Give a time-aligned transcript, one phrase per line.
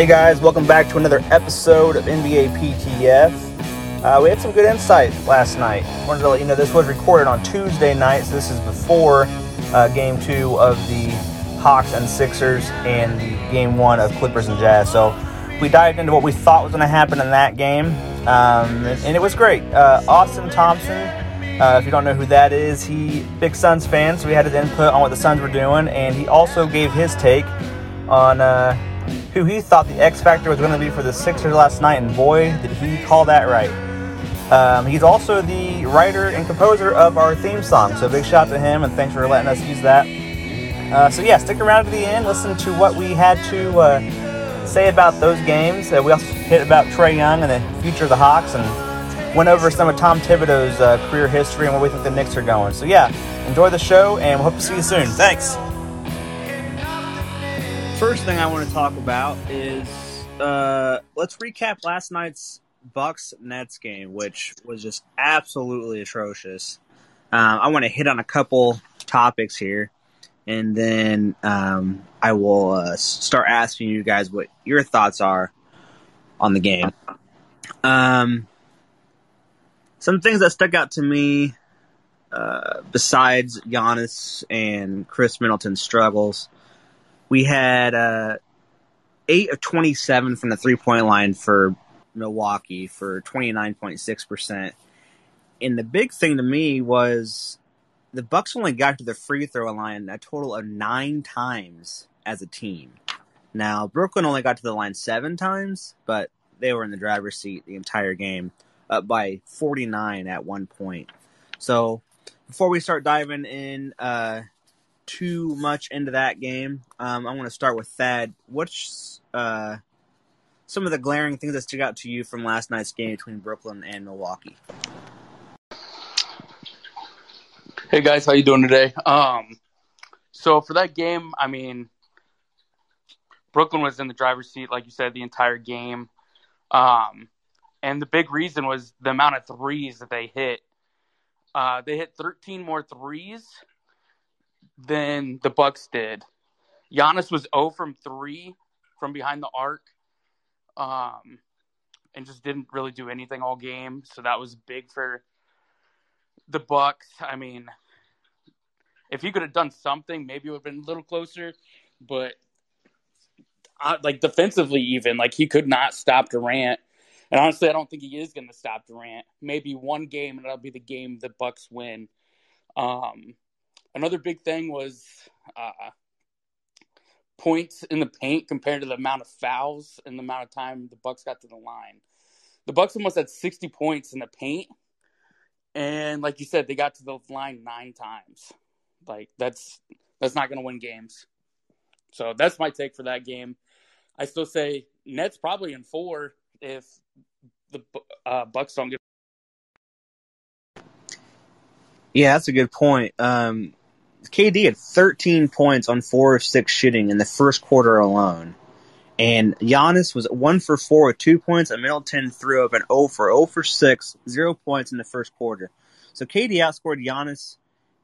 [0.00, 4.02] Hey guys, welcome back to another episode of NBA PTF.
[4.02, 5.84] Uh, we had some good insight last night.
[6.08, 9.26] Wanted to let you know this was recorded on Tuesday night, so this is before
[9.74, 11.10] uh, Game Two of the
[11.60, 14.90] Hawks and Sixers and the Game One of Clippers and Jazz.
[14.90, 15.14] So
[15.60, 17.88] we dived into what we thought was going to happen in that game,
[18.26, 19.62] um, and, it was great.
[19.64, 21.08] Uh, Austin Thompson,
[21.60, 24.46] uh, if you don't know who that is, he big Suns fan, so we had
[24.46, 27.44] his input on what the Suns were doing, and he also gave his take
[28.08, 28.74] on uh,
[29.34, 32.02] who he thought the X factor was going to be for the Sixers last night,
[32.02, 33.70] and boy, did he call that right.
[34.50, 38.52] Um, he's also the writer and composer of our theme song, so big shout out
[38.52, 40.06] to him, and thanks for letting us use that.
[40.92, 44.66] Uh, so yeah, stick around to the end, listen to what we had to uh,
[44.66, 45.92] say about those games.
[45.92, 49.48] Uh, we also hit about Trae Young and the future of the Hawks, and went
[49.48, 52.42] over some of Tom Thibodeau's uh, career history and where we think the Knicks are
[52.42, 52.74] going.
[52.74, 53.08] So yeah,
[53.46, 55.06] enjoy the show, and we we'll hope to see you soon.
[55.06, 55.56] Thanks
[58.00, 59.86] first thing I want to talk about is
[60.40, 62.62] uh, let's recap last night's
[62.94, 66.78] Bucks Nets game, which was just absolutely atrocious.
[67.30, 69.90] Um, I want to hit on a couple topics here,
[70.46, 75.52] and then um, I will uh, start asking you guys what your thoughts are
[76.40, 76.92] on the game.
[77.84, 78.48] Um,
[79.98, 81.52] some things that stuck out to me,
[82.32, 86.48] uh, besides Giannis and Khris Middleton's struggles
[87.30, 88.36] we had uh,
[89.28, 91.74] eight of 27 from the three point line for
[92.14, 94.72] Milwaukee for 29.6%.
[95.62, 97.58] And the big thing to me was
[98.12, 102.42] the Bucks only got to the free throw line a total of nine times as
[102.42, 102.94] a team.
[103.54, 107.36] Now Brooklyn only got to the line seven times, but they were in the driver's
[107.36, 108.50] seat the entire game,
[108.90, 111.08] up by 49 at one point.
[111.58, 112.02] So
[112.48, 114.42] before we start diving in uh,
[115.10, 118.32] too much into that game, um, I want to start with Thad.
[118.46, 119.78] What's uh,
[120.66, 123.38] some of the glaring things that stuck out to you from last night's game between
[123.38, 124.56] Brooklyn and Milwaukee?
[127.90, 128.94] Hey guys, how you doing today?
[129.04, 129.58] Um,
[130.30, 131.88] so for that game, I mean,
[133.52, 136.08] Brooklyn was in the driver's seat, like you said, the entire game.
[136.70, 137.28] Um,
[137.82, 140.60] and the big reason was the amount of threes that they hit.
[141.52, 143.44] Uh, they hit 13 more threes
[144.86, 146.24] than the Bucks did.
[146.92, 148.54] Giannis was 0 from 3
[148.98, 149.82] from behind the arc.
[150.76, 151.38] Um,
[152.14, 154.02] and just didn't really do anything all game.
[154.04, 155.22] So that was big for
[156.48, 157.08] the Bucks.
[157.20, 157.66] I mean,
[159.10, 161.52] if he could have done something, maybe it would have been a little closer.
[162.00, 162.34] But
[163.80, 166.80] uh, like defensively, even like he could not stop Durant.
[167.30, 169.24] And honestly, I don't think he is going to stop Durant.
[169.40, 172.08] Maybe one game, and that'll be the game the Bucks win.
[172.76, 173.34] Um,
[173.94, 175.04] Another big thing was
[175.56, 175.90] uh,
[177.38, 180.88] points in the paint compared to the amount of fouls and the amount of time
[180.88, 182.00] the Bucks got to the line.
[182.66, 184.68] The Bucks almost had 60 points in the paint,
[185.74, 188.52] and like you said, they got to the line nine times.
[189.08, 189.80] Like that's
[190.20, 191.26] that's not going to win games.
[192.12, 193.56] So that's my take for that game.
[194.18, 196.84] I still say Nets probably in four if
[197.70, 197.82] the
[198.26, 198.98] uh, Bucks don't get.
[202.12, 203.14] Yeah, that's a good point.
[203.18, 203.72] Um,
[204.24, 208.54] KD had 13 points on four of six shooting in the first quarter alone.
[209.18, 213.08] And Giannis was one for four with two points, and Middleton threw up an 0
[213.08, 215.70] for 0 for 6, zero points in the first quarter.
[216.14, 217.56] So KD outscored Giannis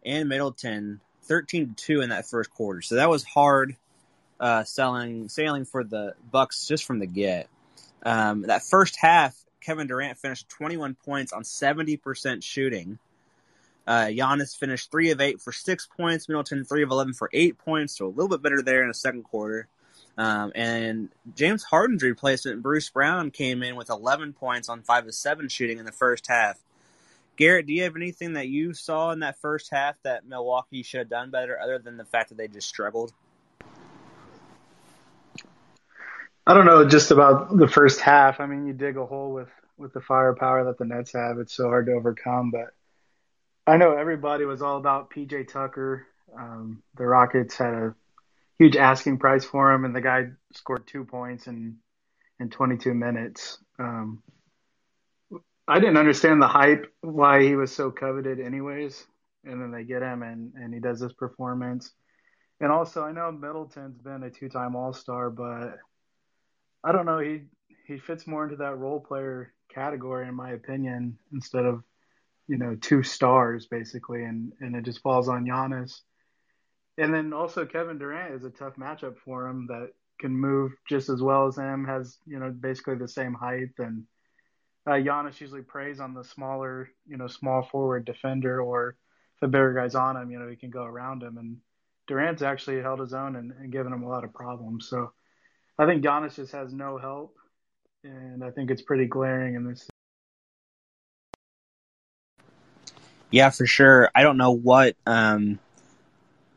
[0.05, 2.83] and Middleton 13 to 2 in that first quarter.
[2.83, 3.77] So that was hard
[4.39, 7.49] uh, selling sailing for the Bucks just from the get.
[8.03, 12.99] Um, that first half, Kevin Durant finished 21 points on 70% shooting.
[13.87, 16.29] Uh, Giannis finished three of eight for six points.
[16.29, 18.95] Middleton three of eleven for eight points, so a little bit better there in the
[18.95, 19.69] second quarter.
[20.19, 25.15] Um, and James Harden's replacement, Bruce Brown, came in with 11 points on five of
[25.15, 26.59] seven shooting in the first half.
[27.37, 31.01] Garrett, do you have anything that you saw in that first half that Milwaukee should
[31.01, 33.13] have done better, other than the fact that they just struggled?
[36.47, 38.41] I don't know just about the first half.
[38.41, 41.39] I mean, you dig a hole with with the firepower that the Nets have.
[41.39, 42.73] It's so hard to overcome, but
[43.67, 46.07] I know everybody was all about PJ Tucker.
[46.39, 47.95] Um, the Rockets had a
[48.59, 51.79] huge asking price for him, and the guy scored two points in
[52.39, 53.59] in 22 minutes.
[53.79, 54.23] Um,
[55.67, 59.05] I didn't understand the hype why he was so coveted, anyways.
[59.45, 61.93] And then they get him, and and he does this performance.
[62.61, 65.79] And also, I know Middleton's been a two-time All-Star, but
[66.85, 67.19] I don't know.
[67.19, 67.43] He
[67.87, 71.83] he fits more into that role player category, in my opinion, instead of
[72.49, 76.01] you know, two stars basically, and and it just falls on Giannis.
[76.99, 81.11] And then also Kevin Durant is a tough matchup for him that can move just
[81.11, 81.85] as well as him.
[81.85, 84.05] Has you know basically the same height, and
[84.87, 88.91] uh, Giannis usually preys on the smaller, you know, small forward defender, or
[89.35, 91.39] if the bigger guy's on him, you know, he can go around him.
[91.39, 91.57] And
[92.07, 94.89] Durant's actually held his own and, and given him a lot of problems.
[94.89, 95.13] So
[95.79, 97.37] I think Giannis just has no help,
[98.05, 99.89] and I think it's pretty glaring in this.
[103.31, 104.11] Yeah, for sure.
[104.15, 105.59] I don't know what um,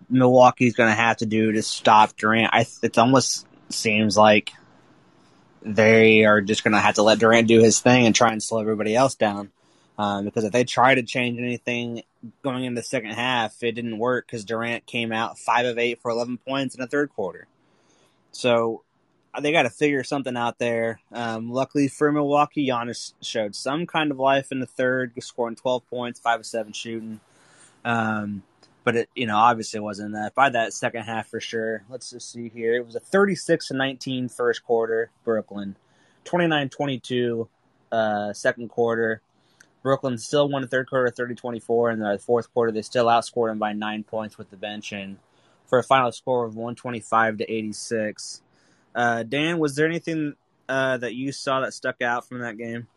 [0.09, 2.53] Milwaukee's going to have to do to stop Durant.
[2.53, 4.51] I it almost seems like
[5.61, 8.41] they are just going to have to let Durant do his thing and try and
[8.41, 9.51] slow everybody else down.
[9.97, 12.03] Um, because if they try to change anything
[12.41, 16.01] going into the second half, it didn't work because Durant came out five of eight
[16.01, 17.47] for 11 points in the third quarter.
[18.31, 18.83] So
[19.39, 20.99] they got to figure something out there.
[21.11, 25.87] Um, luckily for Milwaukee, Giannis showed some kind of life in the third, scoring 12
[25.89, 27.19] points, five of seven shooting.
[27.83, 28.43] Um,
[28.83, 30.33] but it, you know, obviously wasn't enough.
[30.33, 31.83] By that second half for sure.
[31.89, 32.75] Let's just see here.
[32.75, 35.75] It was a 36 to 19 first quarter, Brooklyn.
[36.25, 37.47] 29-22
[37.91, 39.21] uh, second quarter.
[39.81, 43.59] Brooklyn still won the third quarter 30-24, and the fourth quarter they still outscored them
[43.59, 45.17] by nine points with the bench and
[45.65, 48.41] for a final score of 125 to 86.
[48.95, 50.33] Uh, Dan, was there anything
[50.67, 52.87] uh, that you saw that stuck out from that game?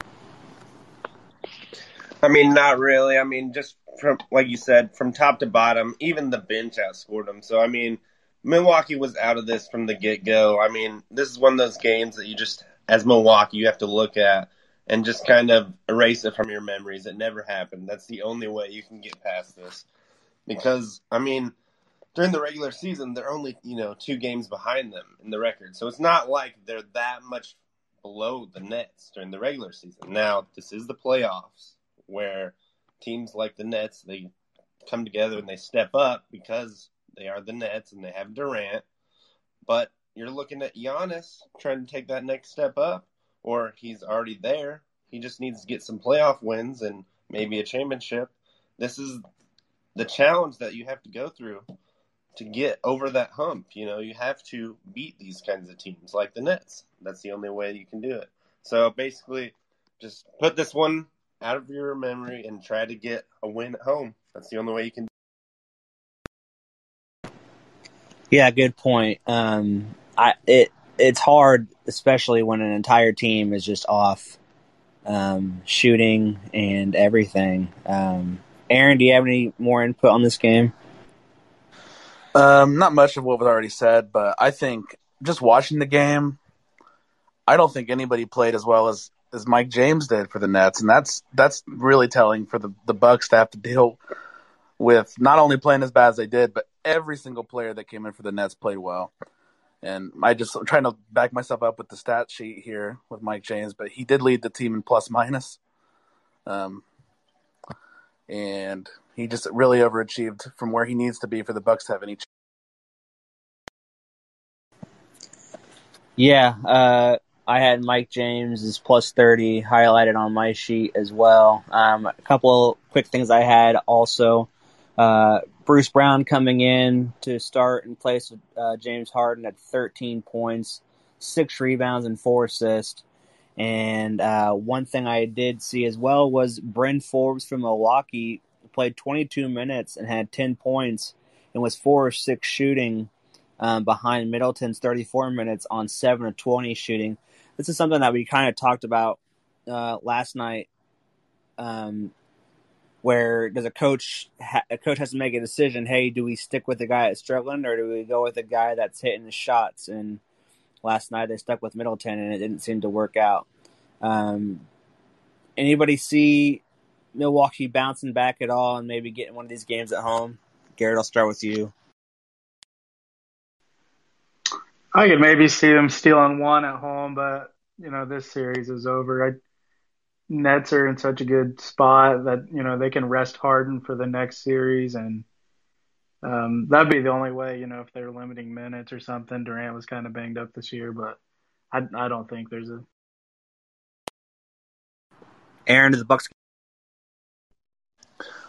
[2.23, 3.19] I mean, not really.
[3.19, 7.27] I mean, just from like you said, from top to bottom, even the bench outscored
[7.27, 7.43] them.
[7.43, 7.99] So I mean,
[8.45, 10.61] Milwaukee was out of this from the get go.
[10.61, 13.79] I mean, this is one of those games that you just, as Milwaukee, you have
[13.79, 14.51] to look at
[14.87, 17.07] and just kind of erase it from your memories.
[17.07, 17.89] It never happened.
[17.89, 19.85] That's the only way you can get past this.
[20.47, 21.53] Because I mean,
[22.15, 25.77] during the regular season, they're only you know two games behind them in the record,
[25.77, 27.57] so it's not like they're that much
[28.03, 30.13] below the Nets during the regular season.
[30.13, 31.75] Now, this is the playoffs
[32.07, 32.55] where
[33.01, 34.31] teams like the Nets, they
[34.91, 38.85] come together and they step up because they are the Nets and they have Durant.
[39.67, 43.07] But you're looking at Giannis trying to take that next step up,
[43.43, 44.83] or he's already there.
[45.09, 48.31] He just needs to get some playoff wins and maybe a championship.
[48.79, 49.21] This is
[49.95, 51.61] the challenge that you have to go through
[52.37, 53.67] to get over that hump.
[53.73, 56.85] You know, you have to beat these kinds of teams like the Nets.
[57.01, 58.29] That's the only way you can do it.
[58.63, 59.53] So basically,
[60.01, 61.07] just put this one
[61.41, 64.15] out of your memory and try to get a win at home.
[64.35, 65.09] That's the only way you can.
[68.31, 69.21] Yeah, good point.
[69.27, 74.39] Um, I it it's hard, especially when an entire team is just off
[75.05, 77.73] um, shooting and everything.
[77.85, 78.41] Um,
[78.71, 80.73] Aaron, do you have any more input on this game?
[82.35, 86.39] Um, not much of what was already said, but I think just watching the game,
[87.47, 90.81] I don't think anybody played as well as as Mike James did for the Nets,
[90.81, 93.99] and that's that's really telling for the the Bucks to have to deal
[94.79, 98.07] with not only playing as bad as they did, but every single player that came
[98.07, 99.13] in for the Nets played well.
[99.83, 103.23] And I just I'm trying to back myself up with the stat sheet here with
[103.23, 105.59] Mike James, but he did lead the team in plus minus.
[106.47, 106.83] Um,
[108.29, 111.93] and he just really overachieved from where he needs to be for the Bucks to
[111.93, 112.17] have any.
[112.17, 112.27] Chance.
[116.17, 117.17] Yeah, uh,
[117.47, 121.65] I had Mike James is plus 30 highlighted on my sheet as well.
[121.71, 124.49] Um, a couple quick things I had also.
[124.97, 130.23] Uh, Bruce Brown coming in to start in place of uh, James Harden at 13
[130.23, 130.81] points,
[131.19, 133.03] six rebounds, and four assists.
[133.57, 138.41] And uh, one thing I did see as well was Bryn Forbes from Milwaukee
[138.73, 141.15] played 22 minutes and had 10 points
[141.55, 143.09] and was four or six shooting
[143.61, 147.19] um, behind Middleton's 34 minutes on 7 of 20 shooting
[147.57, 149.19] this is something that we kind of talked about
[149.69, 150.69] uh, last night.
[151.59, 152.13] Um,
[153.03, 155.87] where does a coach ha- a coach has to make a decision?
[155.87, 158.43] Hey, do we stick with the guy that's struggling, or do we go with the
[158.43, 159.89] guy that's hitting the shots?
[159.89, 160.21] And
[160.83, 163.47] last night they stuck with Middleton, and it didn't seem to work out.
[164.01, 164.61] Um,
[165.57, 166.63] anybody see
[167.15, 170.39] Milwaukee bouncing back at all, and maybe getting one of these games at home?
[170.77, 171.73] Garrett, I'll start with you.
[174.95, 178.87] I could maybe see them stealing one at home, but you know this series is
[178.87, 179.27] over.
[179.27, 179.33] I,
[180.29, 183.95] Nets are in such a good spot that you know they can rest Harden for
[183.95, 185.25] the next series, and
[186.23, 187.59] um, that'd be the only way.
[187.59, 189.45] You know, if they're limiting minutes or something.
[189.45, 191.19] Durant was kind of banged up this year, but
[191.73, 192.81] I, I don't think there's a.
[195.67, 196.29] Aaron, to the Bucks.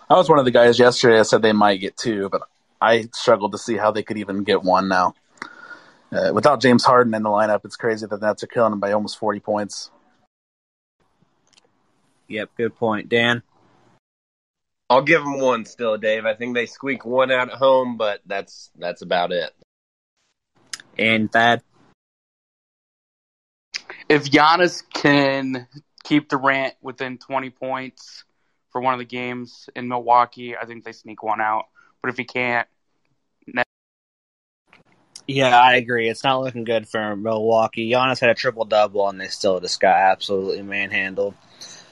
[0.09, 1.19] I was one of the guys yesterday.
[1.19, 2.43] I said they might get two, but
[2.81, 5.15] I struggled to see how they could even get one now
[6.13, 8.79] uh, without James Harden in the lineup, it's crazy that the Nets are killing him
[8.79, 9.89] by almost 40 points.
[12.27, 13.09] Yep, good point.
[13.09, 13.41] Dan?
[14.89, 16.25] I'll give them one still, Dave.
[16.25, 19.51] I think they squeak one out at home, but that's that's about it.
[20.97, 21.63] And Thad?
[24.07, 25.67] if Giannis can
[26.03, 28.23] keep Durant within 20 points
[28.73, 31.67] for one of the games in Milwaukee, I think they sneak one out.
[32.01, 32.67] But if he can't,
[35.27, 36.09] Yeah, I agree.
[36.09, 37.89] It's not looking good for Milwaukee.
[37.89, 41.35] Giannis had a triple double, and they still just got absolutely manhandled.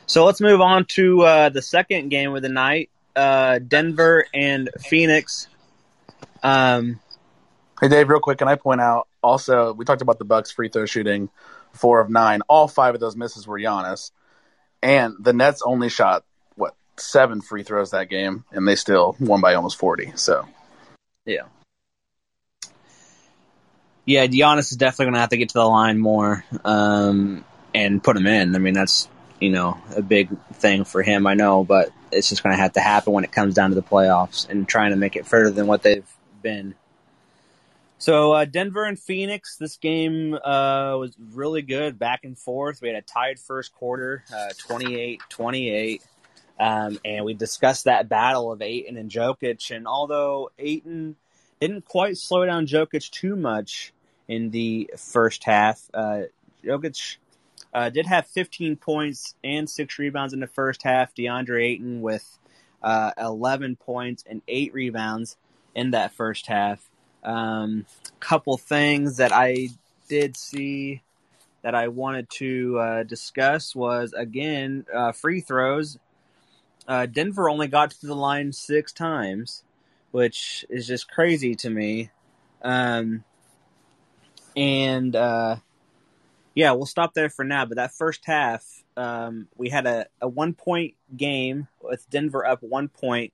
[0.05, 4.69] So let's move on to uh, the second game of the night: uh, Denver and
[4.79, 5.47] Phoenix.
[6.43, 7.00] Um,
[7.79, 10.69] Hey Dave, real quick, can I point out also we talked about the Bucks free
[10.69, 11.29] throw shooting
[11.73, 12.41] four of nine.
[12.47, 14.11] All five of those misses were Giannis,
[14.83, 16.30] and the Nets only shot what
[17.01, 20.13] seven free throws that game, and they still won by almost forty.
[20.15, 20.48] So
[21.25, 21.43] yeah,
[24.05, 24.27] yeah.
[24.27, 27.43] Giannis is definitely going to have to get to the line more um,
[27.74, 28.55] and put him in.
[28.55, 29.08] I mean, that's
[29.39, 31.27] you know a big thing for him.
[31.27, 33.75] I know, but it's just going to have to happen when it comes down to
[33.75, 36.08] the playoffs and trying to make it further than what they've
[36.41, 36.75] been.
[38.01, 42.81] So uh, Denver and Phoenix, this game uh, was really good, back and forth.
[42.81, 46.01] We had a tied first quarter, uh, 28-28.
[46.61, 49.75] Um, and we discussed that battle of Ayton and Jokic.
[49.75, 51.15] And although Ayton
[51.59, 53.93] didn't quite slow down Jokic too much
[54.27, 56.21] in the first half, uh,
[56.63, 57.17] Jokic
[57.73, 61.15] uh, did have 15 points and six rebounds in the first half.
[61.15, 62.37] DeAndre Ayton with
[62.83, 65.37] uh, 11 points and eight rebounds
[65.73, 66.87] in that first half.
[67.23, 67.87] Um,
[68.19, 69.69] couple things that I
[70.07, 71.01] did see
[71.63, 75.97] that I wanted to uh, discuss was again uh, free throws.
[76.88, 79.63] Uh, Denver only got to the line six times,
[80.11, 82.09] which is just crazy to me.
[82.61, 83.23] Um,
[84.55, 85.57] and uh,
[86.53, 87.65] yeah, we'll stop there for now.
[87.65, 88.65] But that first half,
[88.97, 93.33] um, we had a, a one point game with Denver up one point.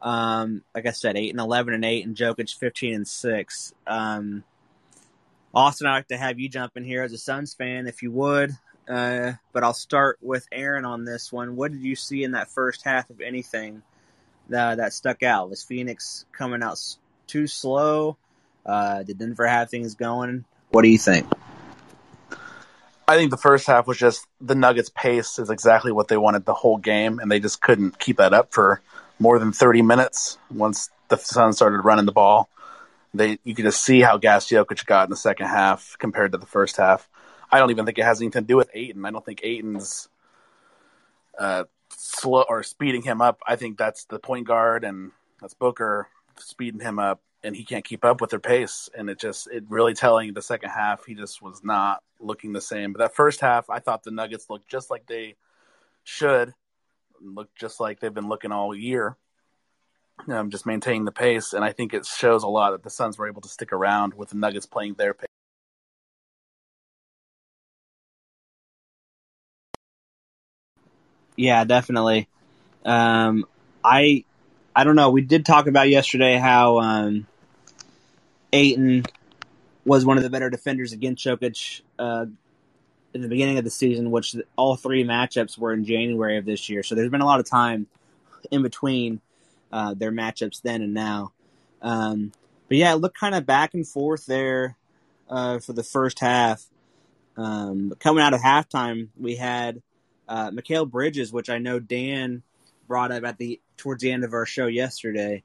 [0.00, 3.72] Um, like I said, eight and eleven and eight, and Jokic fifteen and six.
[3.86, 4.44] Um,
[5.54, 8.10] Austin, I'd like to have you jump in here as a Suns fan, if you
[8.10, 8.52] would.
[8.88, 11.56] Uh, but I'll start with Aaron on this one.
[11.56, 13.82] What did you see in that first half of anything
[14.48, 15.50] that, that stuck out?
[15.50, 16.80] Was Phoenix coming out
[17.26, 18.16] too slow?
[18.66, 20.44] Uh, did Denver have things going?
[20.70, 21.26] What do you think?
[23.06, 26.44] I think the first half was just the Nuggets' pace is exactly what they wanted
[26.44, 28.80] the whole game, and they just couldn't keep that up for
[29.18, 32.48] more than 30 minutes once the Suns started running the ball.
[33.14, 36.38] They you could just see how gas Jokic got in the second half compared to
[36.38, 37.08] the first half.
[37.52, 39.04] I don't even think it has anything to do with Ayton.
[39.04, 40.08] I don't think Ayton's
[41.38, 43.40] uh, slow or speeding him up.
[43.46, 47.84] I think that's the point guard and that's Booker speeding him up, and he can't
[47.84, 48.88] keep up with their pace.
[48.96, 52.60] And it just it really telling the second half he just was not looking the
[52.60, 52.92] same.
[52.92, 55.36] But that first half, I thought the Nuggets looked just like they
[56.04, 56.54] should,
[57.20, 59.16] look just like they've been looking all year.
[60.28, 63.18] Um, just maintaining the pace, and I think it shows a lot that the Suns
[63.18, 65.26] were able to stick around with the Nuggets playing their pace.
[71.36, 72.28] Yeah, definitely.
[72.84, 73.46] Um,
[73.84, 74.24] I
[74.74, 75.10] I don't know.
[75.10, 77.26] We did talk about yesterday how um,
[78.52, 79.04] Ayton
[79.84, 82.26] was one of the better defenders against Jokic uh,
[83.14, 86.68] in the beginning of the season, which all three matchups were in January of this
[86.68, 86.82] year.
[86.82, 87.86] So there's been a lot of time
[88.50, 89.20] in between
[89.72, 91.32] uh, their matchups then and now.
[91.80, 92.32] Um,
[92.68, 94.76] but yeah, it looked kind of back and forth there
[95.28, 96.64] uh, for the first half.
[97.36, 99.82] Um, but coming out of halftime, we had
[100.28, 102.42] uh, Mikal Bridges, which I know Dan
[102.86, 105.42] brought up at the towards the end of our show yesterday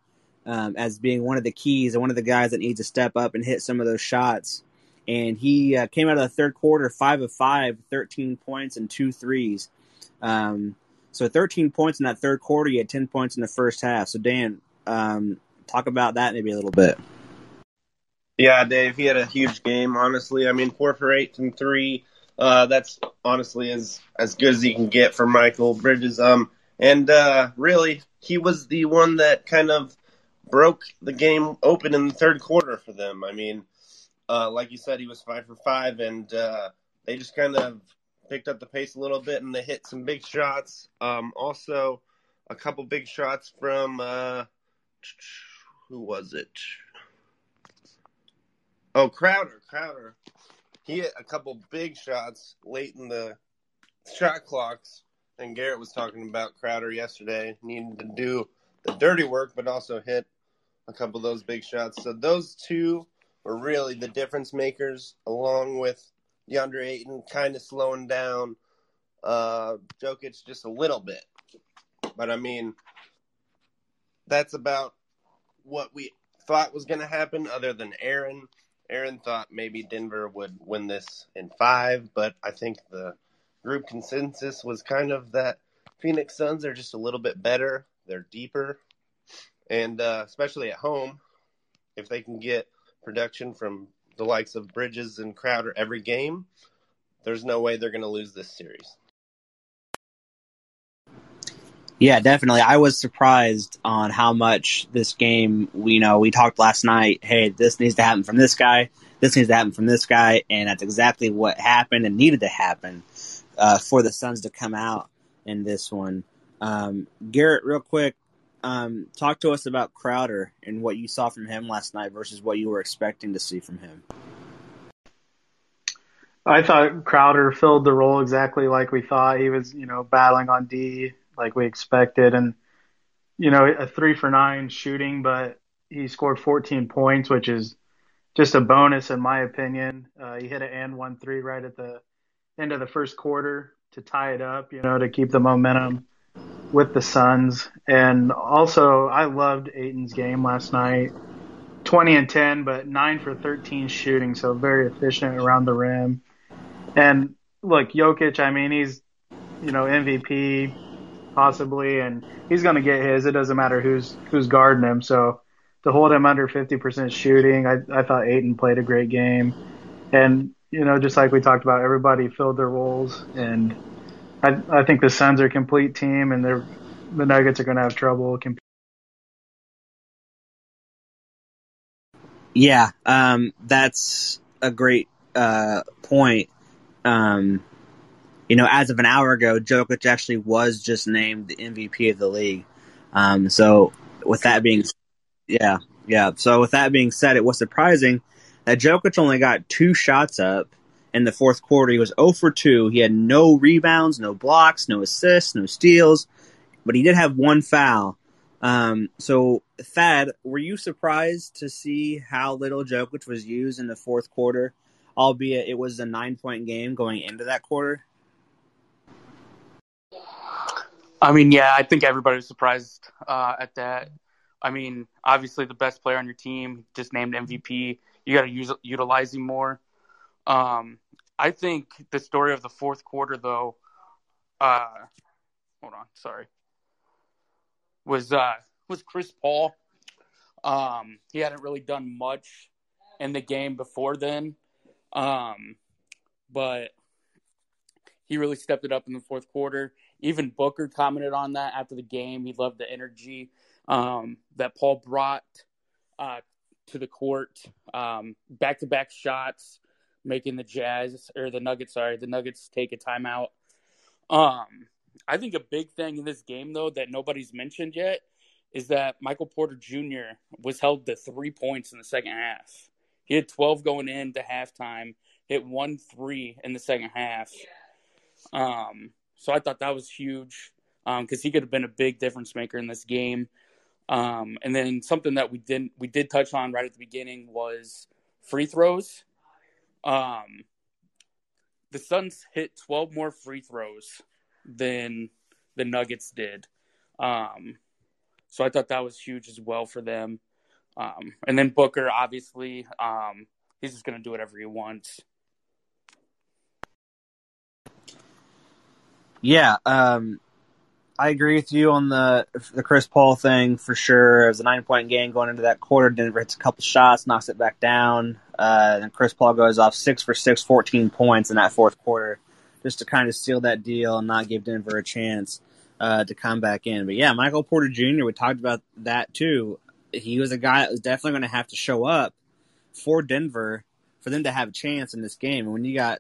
[0.47, 2.83] um, as being one of the keys and one of the guys that needs to
[2.83, 4.63] step up and hit some of those shots.
[5.07, 8.89] And he uh, came out of the third quarter five of five, 13 points and
[8.89, 9.69] two threes.
[10.21, 10.75] Um,
[11.11, 12.69] so 13 points in that third quarter.
[12.69, 14.07] You had 10 points in the first half.
[14.07, 16.97] So Dan, um, talk about that maybe a little bit.
[18.37, 19.97] Yeah, Dave, he had a huge game.
[19.97, 22.05] Honestly, I mean, four for eight and three.
[22.37, 26.19] Uh, that's honestly as as good as you can get for Mikal Bridges.
[26.19, 29.95] Um, and uh, really, he was the one that kind of
[30.49, 33.23] broke the game open in the third quarter for them.
[33.23, 33.63] I mean,
[34.29, 36.69] uh, like you said, he was five for five, and uh,
[37.05, 37.81] they just kind of
[38.29, 40.89] picked up the pace a little bit, and they hit some big shots.
[41.01, 42.01] Um, also,
[42.49, 44.45] a couple big shots from uh,
[45.89, 46.49] who was it?
[48.93, 49.61] Oh, Crowder.
[49.67, 50.15] Crowder.
[50.87, 53.37] He hit a couple big shots late in the
[54.17, 55.03] shot clocks.
[55.37, 58.47] And Garrett was talking about Crowder yesterday needing to do
[58.83, 60.25] the dirty work, but also hit
[60.87, 62.01] a couple of those big shots.
[62.01, 63.05] So those two
[63.43, 66.01] were really the difference makers, along with
[66.49, 68.55] DeAndre Ayton kind of slowing down
[69.23, 71.23] uh, Jokic just a little bit.
[72.15, 72.73] But I mean,
[74.27, 74.95] that's about
[75.63, 76.13] what we
[76.47, 78.47] thought was going to happen, other than Aaron
[78.89, 83.15] Aaron thought maybe Denver would win this in five, but I think the
[83.63, 85.59] group consensus was kind of that
[85.99, 87.85] Phoenix Suns are just a little bit better.
[88.07, 88.79] They're deeper,
[89.69, 91.19] and uh, especially at home,
[91.97, 92.67] if they can get
[93.03, 96.45] production from the likes of Bridges and Crowder every game,
[97.23, 98.95] there's no way they're going to lose this series.
[101.99, 102.61] Yeah, definitely.
[102.61, 107.49] I was surprised on how much this game, you know, we talked last night, hey,
[107.49, 108.89] this needs to happen from this guy,
[109.19, 112.47] this needs to happen from this guy, and that's exactly what happened and needed to
[112.47, 113.01] happen
[113.57, 115.09] uh, for the Suns to come out
[115.45, 116.23] in this one.
[116.61, 118.15] Um, Garrett, real quick,
[118.63, 122.43] um, talk to us about Crowder and what you saw from him last night versus
[122.43, 124.03] what you were expecting to see from him.
[126.45, 129.39] I thought Crowder filled the role exactly like we thought.
[129.39, 132.53] He was, you know, battling on D like we expected, and
[133.37, 137.75] you know, a three for nine shooting, but he scored 14 points, which is
[138.35, 140.07] just a bonus in my opinion.
[140.19, 142.01] Uh, he hit an and one three right at the
[142.59, 146.05] end of the first quarter to tie it up, you know, to keep the momentum
[146.71, 147.69] with the Suns.
[147.87, 151.11] And also, I loved Ayton's game last night.
[151.83, 156.21] 20 and 10, but 9 for 13 shooting, so very efficient around the rim.
[156.97, 159.01] And look, Jokic, I mean, he's,
[159.63, 160.86] you know, MVP
[161.37, 163.27] possibly, and he's going to get his.
[163.27, 165.03] It doesn't matter who's who's guarding him.
[165.03, 165.41] So
[165.83, 169.53] to hold him under 50% shooting, I, I thought Ayton played a great game.
[170.11, 173.23] And, you know, just like we talked about, everybody filled their roles.
[173.35, 173.75] And
[174.41, 176.65] I, I think the Suns are a complete team, and they're,
[177.15, 178.57] the Nuggets are going to have trouble competing.
[182.55, 186.49] Yeah, um, that's a great uh, point.
[187.05, 187.63] Um,
[188.47, 192.17] you know, as of an hour ago, Jokic actually was just named the MVP of
[192.17, 192.65] the league.
[193.13, 193.93] Um, so
[194.25, 194.83] with that being,
[195.47, 196.31] yeah, yeah.
[196.35, 198.21] So with that being said, it was surprising
[198.65, 200.69] that Jokic only got two shots up
[201.13, 201.91] in the fourth quarter.
[201.91, 202.89] He was 0 for 2.
[202.89, 206.27] He had no rebounds, no blocks, no assists, no steals,
[206.85, 208.17] but he did have one foul.
[208.61, 213.95] Um, so, Thad, were you surprised to see how little Jokic was used in the
[213.95, 214.73] fourth quarter,
[215.15, 218.05] albeit it was a nine point game going into that quarter?
[221.21, 224.09] I mean, yeah, I think everybody was surprised uh, at that.
[224.61, 227.99] I mean, obviously, the best player on your team just named MVP.
[228.25, 229.79] You got to use utilize him more.
[230.45, 230.99] Um,
[231.39, 233.75] I think the story of the fourth quarter, though,
[234.59, 234.87] uh,
[235.81, 236.47] hold on, sorry,
[238.05, 238.53] was uh,
[238.87, 239.75] was Chris Paul.
[240.63, 242.69] Um, he hadn't really done much
[243.19, 244.55] in the game before then,
[245.13, 245.75] um,
[246.51, 246.91] but
[248.27, 249.93] he really stepped it up in the fourth quarter.
[250.19, 252.45] Even Booker commented on that after the game.
[252.45, 253.51] He loved the energy
[253.87, 255.43] um, that Paul brought
[256.17, 256.39] uh,
[256.87, 257.59] to the court.
[257.93, 259.79] Back to back shots,
[260.25, 263.47] making the Jazz or the Nuggets, sorry, the Nuggets take a timeout.
[264.29, 264.87] Um,
[265.27, 268.21] I think a big thing in this game, though, that nobody's mentioned yet
[268.73, 270.35] is that Michael Porter Jr.
[270.61, 272.89] was held to three points in the second half.
[273.23, 275.15] He had 12 going into halftime,
[275.47, 277.51] hit one three in the second half.
[278.53, 280.71] Um, so I thought that was huge
[281.05, 283.47] because um, he could have been a big difference maker in this game.
[284.09, 287.47] Um, and then something that we didn't we did touch on right at the beginning
[287.49, 288.07] was
[288.41, 289.23] free throws.
[290.03, 290.63] Um,
[291.91, 294.21] the Suns hit 12 more free throws
[294.65, 295.29] than
[295.75, 296.67] the Nuggets did.
[297.19, 297.77] Um,
[298.49, 300.39] so I thought that was huge as well for them.
[300.95, 303.47] Um, and then Booker, obviously, um,
[303.81, 305.21] he's just going to do whatever he wants.
[309.41, 310.39] Yeah, um,
[311.19, 314.45] I agree with you on the the Chris Paul thing for sure.
[314.45, 316.09] It was a nine point game going into that quarter.
[316.09, 318.39] Denver hits a couple shots, knocks it back down.
[318.57, 322.39] Uh, and Chris Paul goes off six for six, 14 points in that fourth quarter,
[322.83, 325.61] just to kind of seal that deal and not give Denver a chance
[325.99, 327.05] uh, to come back in.
[327.05, 328.25] But yeah, Michael Porter Jr.
[328.25, 329.79] We talked about that too.
[330.13, 332.33] He was a guy that was definitely going to have to show up
[332.93, 333.83] for Denver
[334.21, 335.65] for them to have a chance in this game.
[335.65, 336.19] And when you got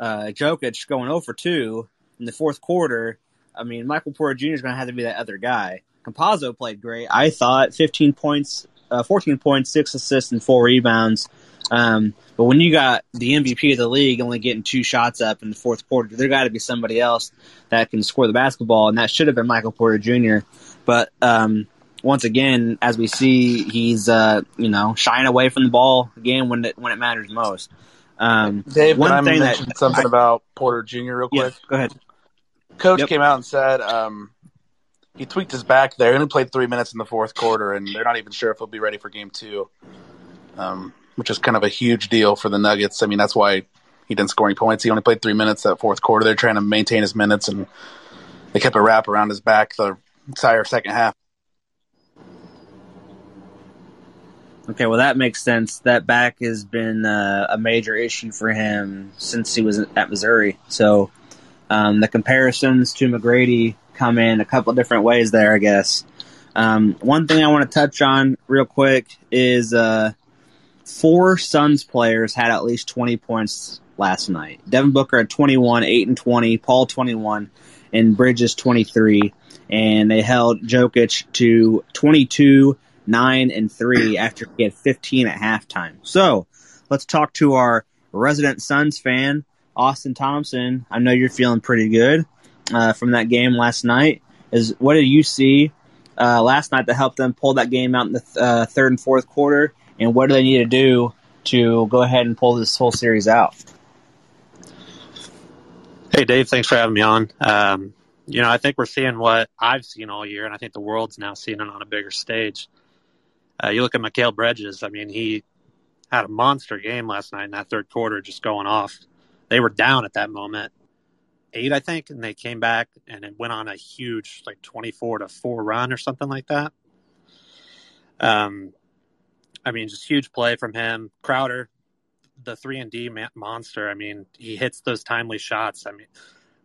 [0.00, 1.88] uh, Jokic going 0 for 2
[2.18, 3.18] in the fourth quarter,
[3.54, 4.52] I mean, Michael Porter Jr.
[4.52, 5.82] is going to have to be that other guy.
[6.04, 7.08] Campazzo played great.
[7.10, 11.28] I thought 15 points, uh, 14 points, six assists, and four rebounds.
[11.70, 15.42] Um, but when you got the MVP of the league only getting two shots up
[15.42, 17.30] in the fourth quarter, there got to be somebody else
[17.68, 20.46] that can score the basketball, and that should have been Michael Porter Jr.
[20.86, 21.66] But um,
[22.02, 26.48] once again, as we see, he's uh, you know shying away from the ball again
[26.48, 27.70] when it when it matters most.
[28.18, 31.14] Um, Dave, one can I thing mention that, something I, about Porter Jr.
[31.14, 31.52] real quick?
[31.52, 31.94] Yeah, go ahead.
[32.78, 33.08] Coach yep.
[33.08, 34.30] came out and said um,
[35.16, 36.12] he tweaked his back there.
[36.12, 38.58] He only played three minutes in the fourth quarter, and they're not even sure if
[38.58, 39.68] he'll be ready for game two.
[40.56, 43.02] Um, which is kind of a huge deal for the Nuggets.
[43.02, 43.62] I mean, that's why
[44.06, 44.84] he didn't score any points.
[44.84, 46.24] He only played three minutes that fourth quarter.
[46.24, 47.66] They're trying to maintain his minutes, and
[48.52, 49.96] they kept a wrap around his back the
[50.28, 51.14] entire second half.
[54.70, 55.78] Okay, well that makes sense.
[55.80, 60.58] That back has been uh, a major issue for him since he was at Missouri.
[60.68, 61.10] So
[61.70, 66.04] um, the comparisons to McGrady come in a couple different ways there, I guess.
[66.54, 70.12] Um, one thing I want to touch on real quick is uh,
[70.84, 74.60] four Suns players had at least 20 points last night.
[74.68, 77.50] Devin Booker had 21, 8 and 20, Paul 21,
[77.92, 79.34] and Bridges 23.
[79.70, 82.78] And they held Jokic to 22,
[83.08, 85.96] nine and three after he had 15 at halftime.
[86.02, 86.46] So
[86.88, 89.44] let's talk to our resident Suns fan,
[89.78, 90.84] Austin Thompson.
[90.90, 92.26] I know you're feeling pretty good
[92.74, 94.22] uh, from that game last night.
[94.50, 95.72] Is what did you see
[96.20, 98.92] uh, last night to help them pull that game out in the th- uh, third
[98.92, 99.72] and fourth quarter?
[100.00, 101.14] And what do they need to do
[101.44, 103.54] to go ahead and pull this whole series out?
[106.12, 106.48] Hey, Dave.
[106.48, 107.30] Thanks for having me on.
[107.40, 107.94] Um,
[108.26, 110.80] you know, I think we're seeing what I've seen all year, and I think the
[110.80, 112.68] world's now seeing it on a bigger stage.
[113.62, 114.82] Uh, you look at Mikal Bridges.
[114.82, 115.44] I mean, he
[116.10, 118.98] had a monster game last night in that third quarter, just going off.
[119.48, 120.72] They were down at that moment,
[121.54, 125.20] eight, I think, and they came back and it went on a huge, like twenty-four
[125.20, 126.72] to four run or something like that.
[128.20, 128.72] Um,
[129.64, 131.10] I mean, just huge play from him.
[131.22, 131.68] Crowder,
[132.42, 133.88] the three and D monster.
[133.88, 135.86] I mean, he hits those timely shots.
[135.86, 136.08] I mean,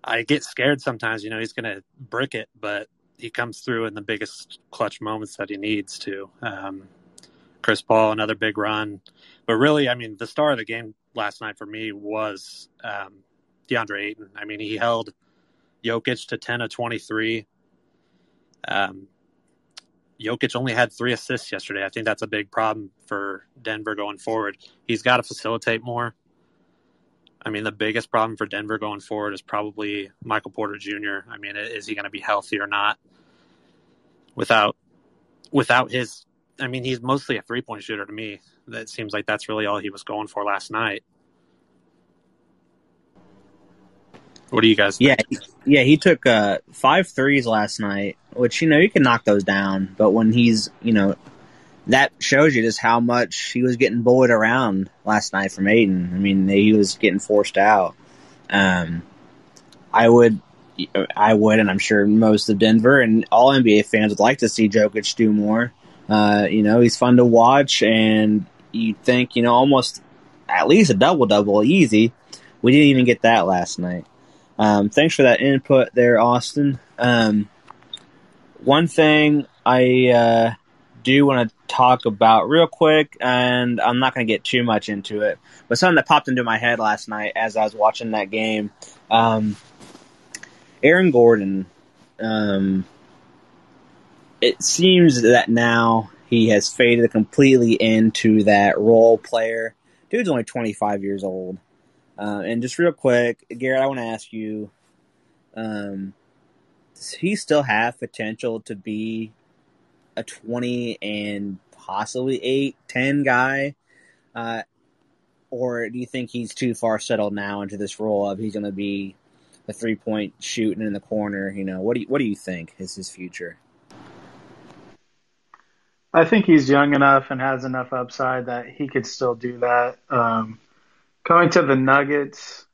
[0.03, 1.23] I get scared sometimes.
[1.23, 4.99] You know, he's going to brick it, but he comes through in the biggest clutch
[4.99, 6.29] moments that he needs to.
[6.41, 6.83] Um,
[7.61, 8.99] Chris Paul, another big run,
[9.45, 13.23] but really, I mean, the star of the game last night for me was um,
[13.67, 14.29] DeAndre Ayton.
[14.35, 15.13] I mean, he held
[15.83, 17.47] Jokic to ten of twenty three.
[18.67, 19.07] Um,
[20.19, 21.85] Jokic only had three assists yesterday.
[21.85, 24.57] I think that's a big problem for Denver going forward.
[24.87, 26.15] He's got to facilitate more.
[27.45, 31.29] I mean, the biggest problem for Denver going forward is probably Michael Porter Jr.
[31.29, 32.97] I mean, is he going to be healthy or not?
[34.35, 34.77] Without,
[35.51, 36.25] without his,
[36.59, 38.39] I mean, he's mostly a three point shooter to me.
[38.67, 41.03] That seems like that's really all he was going for last night.
[44.49, 44.97] What do you guys?
[44.97, 45.19] Think?
[45.29, 49.23] Yeah, yeah, he took uh, five threes last night, which you know you can knock
[49.23, 51.15] those down, but when he's you know
[51.87, 56.11] that shows you just how much he was getting bullied around last night from Ayton.
[56.13, 57.95] I mean, he was getting forced out.
[58.49, 59.03] Um,
[59.93, 60.39] I would,
[61.15, 64.49] I would, and I'm sure most of Denver and all NBA fans would like to
[64.49, 65.73] see Jokic do more.
[66.09, 70.01] Uh, you know, he's fun to watch, and you think, you know, almost
[70.49, 72.11] at least a double double easy.
[72.61, 74.05] We didn't even get that last night.
[74.57, 76.79] Um, thanks for that input there, Austin.
[76.97, 77.49] Um,
[78.63, 80.53] one thing I uh,
[81.03, 84.89] do want to talk about real quick, and I'm not going to get too much
[84.89, 88.11] into it, but something that popped into my head last night as I was watching
[88.11, 88.71] that game.
[89.09, 89.57] Um,
[90.81, 91.65] Aaron Gordon,
[92.19, 92.85] um,
[94.43, 99.73] it seems that now he has faded completely into that role player.
[100.09, 101.57] Dude's only 25 years old.
[102.19, 104.69] Uh, and just real quick, Garrett, I want to ask you,
[105.55, 106.13] um,
[106.93, 109.31] does he still have potential to be
[110.17, 113.75] a 20 and possibly 8, 10 guy?
[114.35, 114.63] Uh,
[115.51, 118.65] or do you think he's too far settled now into this role of he's going
[118.65, 119.15] to be
[119.69, 121.49] a three point shooting in the corner?
[121.49, 123.57] You know, what do you, what do you think is his future?
[126.13, 129.97] I think he's young enough and has enough upside that he could still do that.
[130.09, 130.59] Um,
[131.23, 132.65] coming to the Nuggets,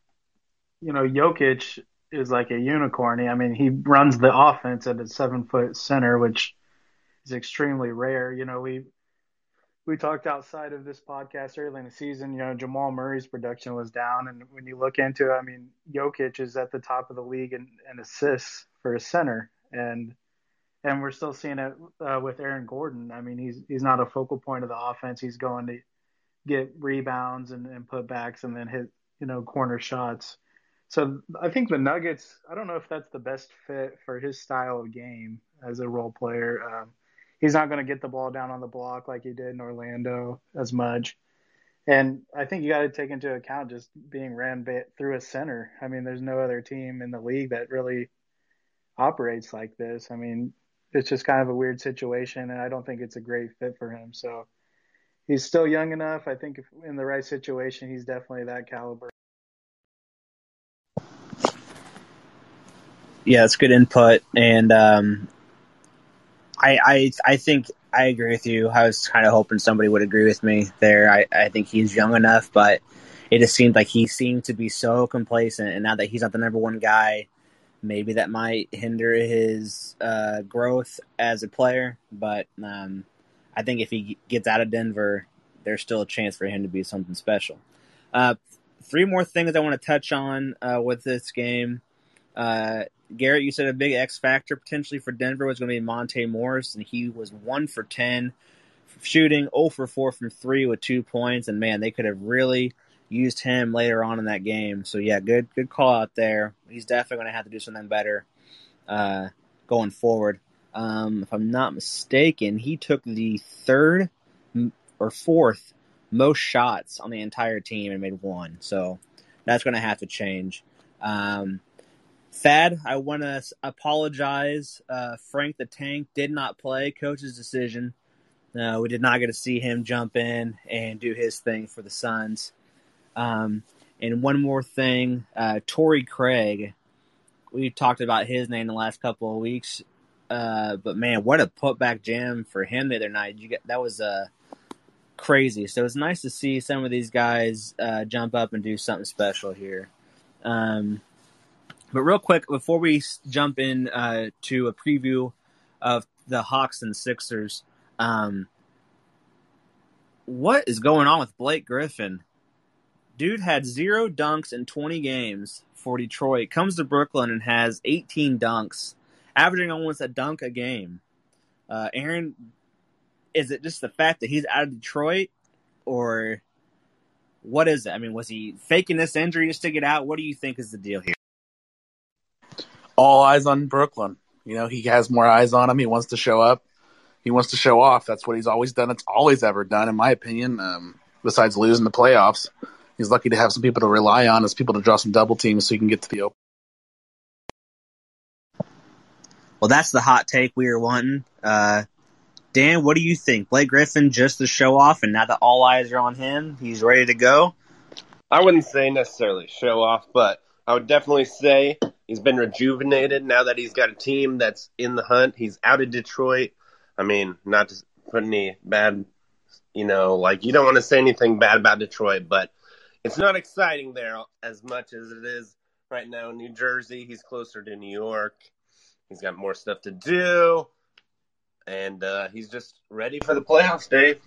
[0.82, 1.80] you know, Jokic
[2.12, 3.25] is like a unicorn.
[3.28, 6.54] I mean, he runs the offense at a seven foot center, which
[7.25, 8.34] is extremely rare.
[8.34, 8.84] You know, we
[9.86, 12.34] we talked outside of this podcast early in the season.
[12.34, 15.69] You know, Jamal Murray's production was down, and when you look into it, I mean,
[15.93, 20.13] Jokic is at the top of the league in, in assists for a center, and
[20.84, 23.12] and we're still seeing it uh, with Aaron Gordon.
[23.12, 25.20] I mean, he's he's not a focal point of the offense.
[25.20, 25.80] He's going to
[26.48, 28.88] get rebounds and, and putbacks, and then hit
[29.20, 30.38] you know corner shots.
[30.88, 32.39] So I think the Nuggets.
[32.50, 35.89] I don't know if that's the best fit for his style of game as a
[35.89, 36.63] role player.
[36.63, 36.89] Um,
[37.39, 39.62] he's not going to get the ball down on the block like he did in
[39.62, 41.18] Orlando as much.
[41.88, 44.65] And I think you got to take into account just being ran
[44.98, 45.72] through a center.
[45.82, 48.10] I mean, there's no other team in the league that really
[48.98, 50.12] operates like this.
[50.12, 50.54] I mean,
[50.93, 53.75] it's just kind of a weird situation, and I don't think it's a great fit
[53.78, 54.13] for him.
[54.13, 54.47] So
[55.28, 56.28] he's still young enough.
[56.28, 59.10] I think in the right situation, he's definitely that caliber.
[63.25, 65.28] Yeah, it's good input, and um,
[66.58, 68.69] I, I I think I agree with you.
[68.69, 71.12] I was kind of hoping somebody would agree with me there.
[71.12, 72.82] I, I think he's young enough, but
[73.30, 75.69] it just seemed like he seemed to be so complacent.
[75.69, 77.28] And now that he's not the number one guy,
[77.82, 81.98] maybe that might hinder his uh, growth as a player.
[82.12, 83.06] But um,
[83.56, 85.28] I think if he gets out of Denver,
[85.63, 87.58] there's still a chance for him to be something special.
[88.13, 88.36] Uh,
[88.84, 91.82] three more things I want to touch on uh, with this game.
[92.36, 92.84] Uh,
[93.15, 96.26] Garrett, you said a big X factor potentially for Denver was going to be Monte
[96.28, 98.34] Morris, and he was one for ten
[99.02, 102.74] shooting, 0 for four from three with two points, and man, they could have really
[103.10, 104.86] used him later on in that game.
[104.86, 106.54] So yeah, good good call out there.
[106.69, 108.26] He's definitely going to have to do something better
[108.88, 109.30] uh,
[109.67, 110.39] going forward.
[110.74, 114.10] Um, if I'm not mistaken, he took the third
[115.00, 115.74] or fourth
[116.12, 118.58] most shots on the entire team and made one.
[118.60, 119.00] So
[119.45, 120.63] that's going to have to change.
[121.02, 121.60] Um,
[122.32, 124.82] Thad, I want to apologize.
[124.88, 126.91] Uh, Frank the Tank did not play.
[126.91, 127.93] Coach's decision.
[128.54, 131.82] No, we did not get to see him jump in and do his thing for
[131.82, 132.52] the Suns.
[133.15, 133.63] Um,
[134.02, 136.74] and one more thing, uh, Torrey Craig.
[137.52, 139.82] We've talked about his name the last couple of weeks,
[140.30, 143.38] uh, but man, what a putback jam for him the other night.
[143.38, 144.28] You get that was uh,
[145.17, 145.67] crazy.
[145.67, 149.06] So it's nice to see some of these guys uh, jump up and do something
[149.06, 149.89] special here.
[150.43, 151.02] Um,
[151.91, 155.34] but real quick, before we jump in uh, to a preview
[155.82, 157.63] of the Hawks and Sixers,
[157.98, 158.48] um,
[160.26, 162.24] what is going on with Blake Griffin?
[163.19, 166.49] Dude had zero dunks in 20 games for Detroit.
[166.49, 168.95] Comes to Brooklyn and has 18 dunks,
[169.36, 171.01] averaging almost a dunk a game.
[171.69, 172.34] Uh, Aaron,
[173.34, 175.29] is it just the fact that he's out of Detroit,
[175.86, 176.41] or
[177.43, 177.91] what is it?
[177.91, 180.08] I mean, was he faking this injury just to get out?
[180.08, 181.13] What do you think is the deal here?
[182.99, 184.17] all eyes on Brooklyn.
[184.45, 185.79] You know, he has more eyes on him.
[185.79, 186.63] He wants to show up.
[187.23, 188.05] He wants to show off.
[188.05, 188.91] That's what he's always done.
[188.91, 190.60] It's all he's ever done, in my opinion.
[190.60, 192.49] Um, besides losing the playoffs,
[192.99, 195.35] he's lucky to have some people to rely on as people to draw some double
[195.35, 196.35] teams so he can get to the open.
[199.59, 201.23] Well, that's the hot take we were wanting.
[201.43, 201.85] Uh,
[202.53, 203.49] Dan, what do you think?
[203.49, 206.83] Blake Griffin just to show off, and now that all eyes are on him, he's
[206.83, 207.55] ready to go.
[208.29, 213.43] I wouldn't say necessarily show off, but I would definitely say He's been rejuvenated now
[213.43, 215.35] that he's got a team that's in the hunt.
[215.38, 216.53] He's out of Detroit.
[216.97, 217.75] I mean, not to
[218.09, 219.05] put any bad,
[219.75, 222.49] you know, like you don't want to say anything bad about Detroit, but
[223.03, 225.55] it's not exciting there as much as it is
[225.89, 227.05] right now in New Jersey.
[227.05, 228.35] He's closer to New York.
[229.09, 230.67] He's got more stuff to do,
[231.65, 234.19] and uh, he's just ready for the playoffs, Dave.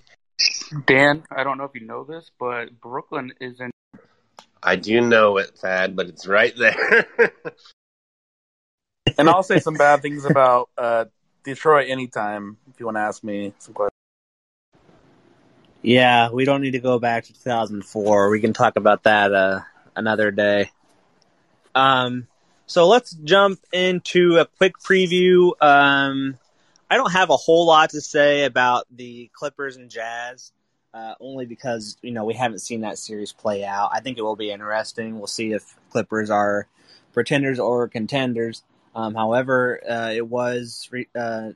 [0.87, 3.71] Dan, I don't know if you know this, but Brooklyn is in
[4.63, 7.09] I do know it, Thad, but it's right there.
[9.19, 11.07] and I'll say some bad things about uh,
[11.43, 13.92] Detroit anytime if you want to ask me some questions.
[15.83, 18.31] Yeah, we don't need to go back to 2004.
[18.31, 19.61] We can talk about that uh,
[19.97, 20.71] another day.
[21.75, 22.29] Um,
[22.67, 25.53] so let's jump into a quick preview.
[25.61, 26.39] Um,
[26.89, 30.53] I don't have a whole lot to say about the Clippers and Jazz
[30.95, 33.91] uh, only because you know we haven't seen that series play out.
[33.93, 35.19] I think it will be interesting.
[35.19, 36.67] We'll see if Clippers are
[37.13, 38.63] pretenders or contenders.
[38.95, 41.53] Um, however, uh, it was re- uh,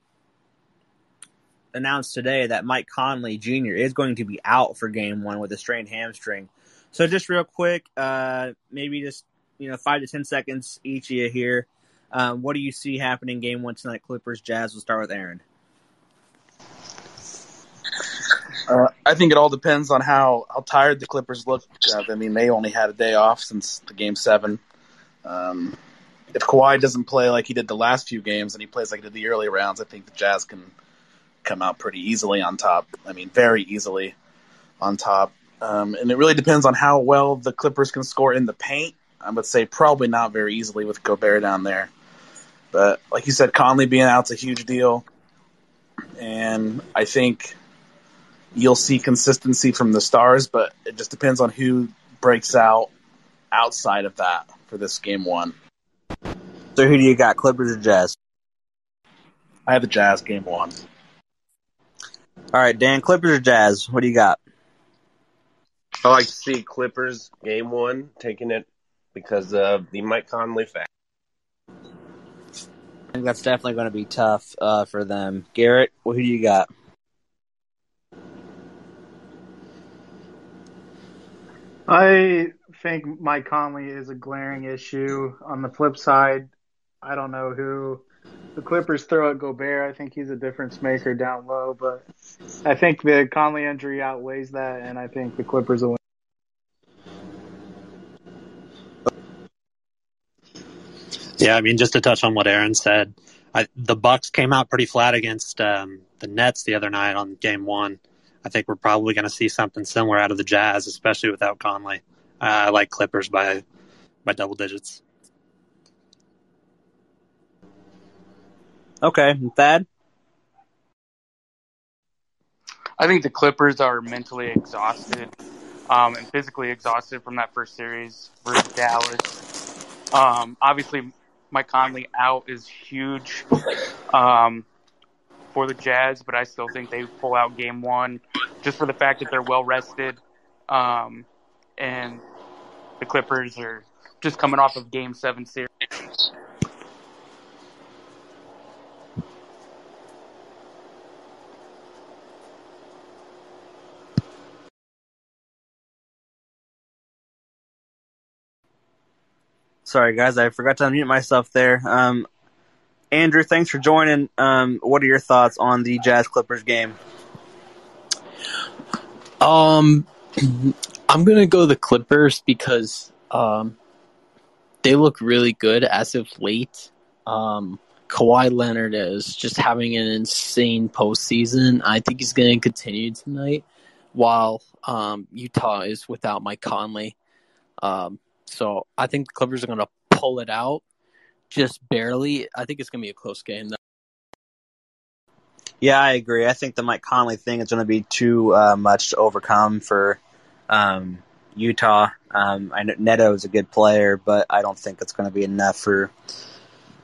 [1.76, 3.74] announced today that Mike Conley Jr.
[3.74, 6.48] is going to be out for Game One with a strained hamstring.
[6.90, 9.24] So just real quick, uh, maybe just
[9.58, 11.66] you know five to ten seconds each of you here.
[12.10, 14.02] Um, what do you see happening Game One tonight?
[14.02, 14.74] Clippers Jazz.
[14.74, 15.42] We'll start with Aaron.
[18.68, 21.62] Uh, I think it all depends on how, how tired the Clippers look.
[21.94, 24.58] Uh, I mean, they only had a day off since the game seven.
[25.24, 25.76] Um,
[26.34, 29.00] if Kawhi doesn't play like he did the last few games and he plays like
[29.00, 30.70] he did the early rounds, I think the Jazz can
[31.46, 32.86] come out pretty easily on top.
[33.06, 34.14] I mean, very easily
[34.80, 35.32] on top.
[35.62, 38.94] Um, and it really depends on how well the Clippers can score in the paint.
[39.18, 41.88] I would say probably not very easily with Gobert down there.
[42.72, 45.04] But like you said, Conley being out's a huge deal.
[46.20, 47.56] And I think
[48.54, 51.88] you'll see consistency from the stars, but it just depends on who
[52.20, 52.90] breaks out
[53.50, 55.54] outside of that for this game one.
[56.74, 58.16] So who do you got, Clippers or Jazz?
[59.66, 60.70] I have the Jazz game one.
[62.56, 63.90] All right, Dan, Clippers or Jazz?
[63.90, 64.40] What do you got?
[66.02, 68.66] I like to see Clippers game one taking it
[69.12, 70.88] because of the Mike Conley fact.
[71.68, 75.44] I think that's definitely going to be tough uh, for them.
[75.52, 76.70] Garrett, who do you got?
[81.86, 85.34] I think Mike Conley is a glaring issue.
[85.44, 86.48] On the flip side,
[87.02, 88.00] I don't know who
[88.56, 89.88] the Clippers throw at Gobert.
[89.88, 92.04] I think he's a difference maker down low, but
[92.64, 95.96] I think the Conley injury outweighs that, and I think the Clippers will win.
[101.36, 103.12] Yeah, I mean, just to touch on what Aaron said,
[103.54, 107.34] I, the Bucks came out pretty flat against um, the Nets the other night on
[107.34, 108.00] Game One.
[108.42, 111.58] I think we're probably going to see something similar out of the Jazz, especially without
[111.58, 112.00] Conley.
[112.40, 113.64] Uh, I like Clippers by
[114.24, 115.02] by double digits.
[119.02, 119.86] Okay, Thad.
[122.98, 125.28] I think the Clippers are mentally exhausted
[125.90, 130.12] um, and physically exhausted from that first series versus Dallas.
[130.14, 131.12] Um, obviously,
[131.50, 133.44] Mike Conley out is huge
[134.14, 134.64] um,
[135.52, 138.20] for the Jazz, but I still think they pull out game one
[138.62, 140.16] just for the fact that they're well rested.
[140.68, 141.26] Um,
[141.76, 142.18] and
[142.98, 143.84] the Clippers are
[144.22, 145.68] just coming off of game seven series.
[159.96, 161.80] Sorry, guys, I forgot to unmute myself there.
[161.88, 162.26] Um,
[163.10, 164.28] Andrew, thanks for joining.
[164.36, 166.94] Um, what are your thoughts on the Jazz Clippers game?
[169.40, 170.06] Um,
[171.08, 173.78] I'm gonna go the Clippers because um,
[174.82, 176.90] they look really good as of late.
[177.26, 177.78] Um,
[178.08, 181.80] Kawhi Leonard is just having an insane postseason.
[181.82, 183.64] I think he's going to continue tonight,
[184.12, 187.16] while um, Utah is without Mike Conley.
[187.82, 190.82] Um, so I think the Clippers are going to pull it out,
[191.50, 192.48] just barely.
[192.54, 193.68] I think it's going to be a close game.
[193.68, 193.76] Though.
[195.80, 196.46] Yeah, I agree.
[196.46, 199.80] I think the Mike Conley thing is going to be too uh, much to overcome
[199.80, 200.18] for
[200.68, 201.18] um,
[201.54, 202.08] Utah.
[202.30, 205.34] Um, I know Neto is a good player, but I don't think it's going to
[205.34, 206.10] be enough for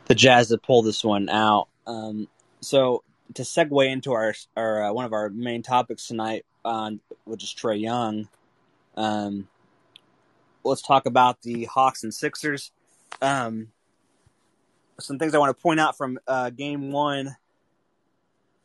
[0.06, 1.68] the Jazz to pull this one out.
[1.86, 2.28] Um,
[2.60, 3.02] so
[3.34, 6.92] to segue into our, our uh, one of our main topics tonight, uh,
[7.24, 8.28] which is Trae Young.
[8.96, 9.48] Um,
[10.64, 12.72] let's talk about the Hawks and Sixers.
[13.20, 13.68] Um,
[15.00, 17.36] some things I want to point out from uh, Game One.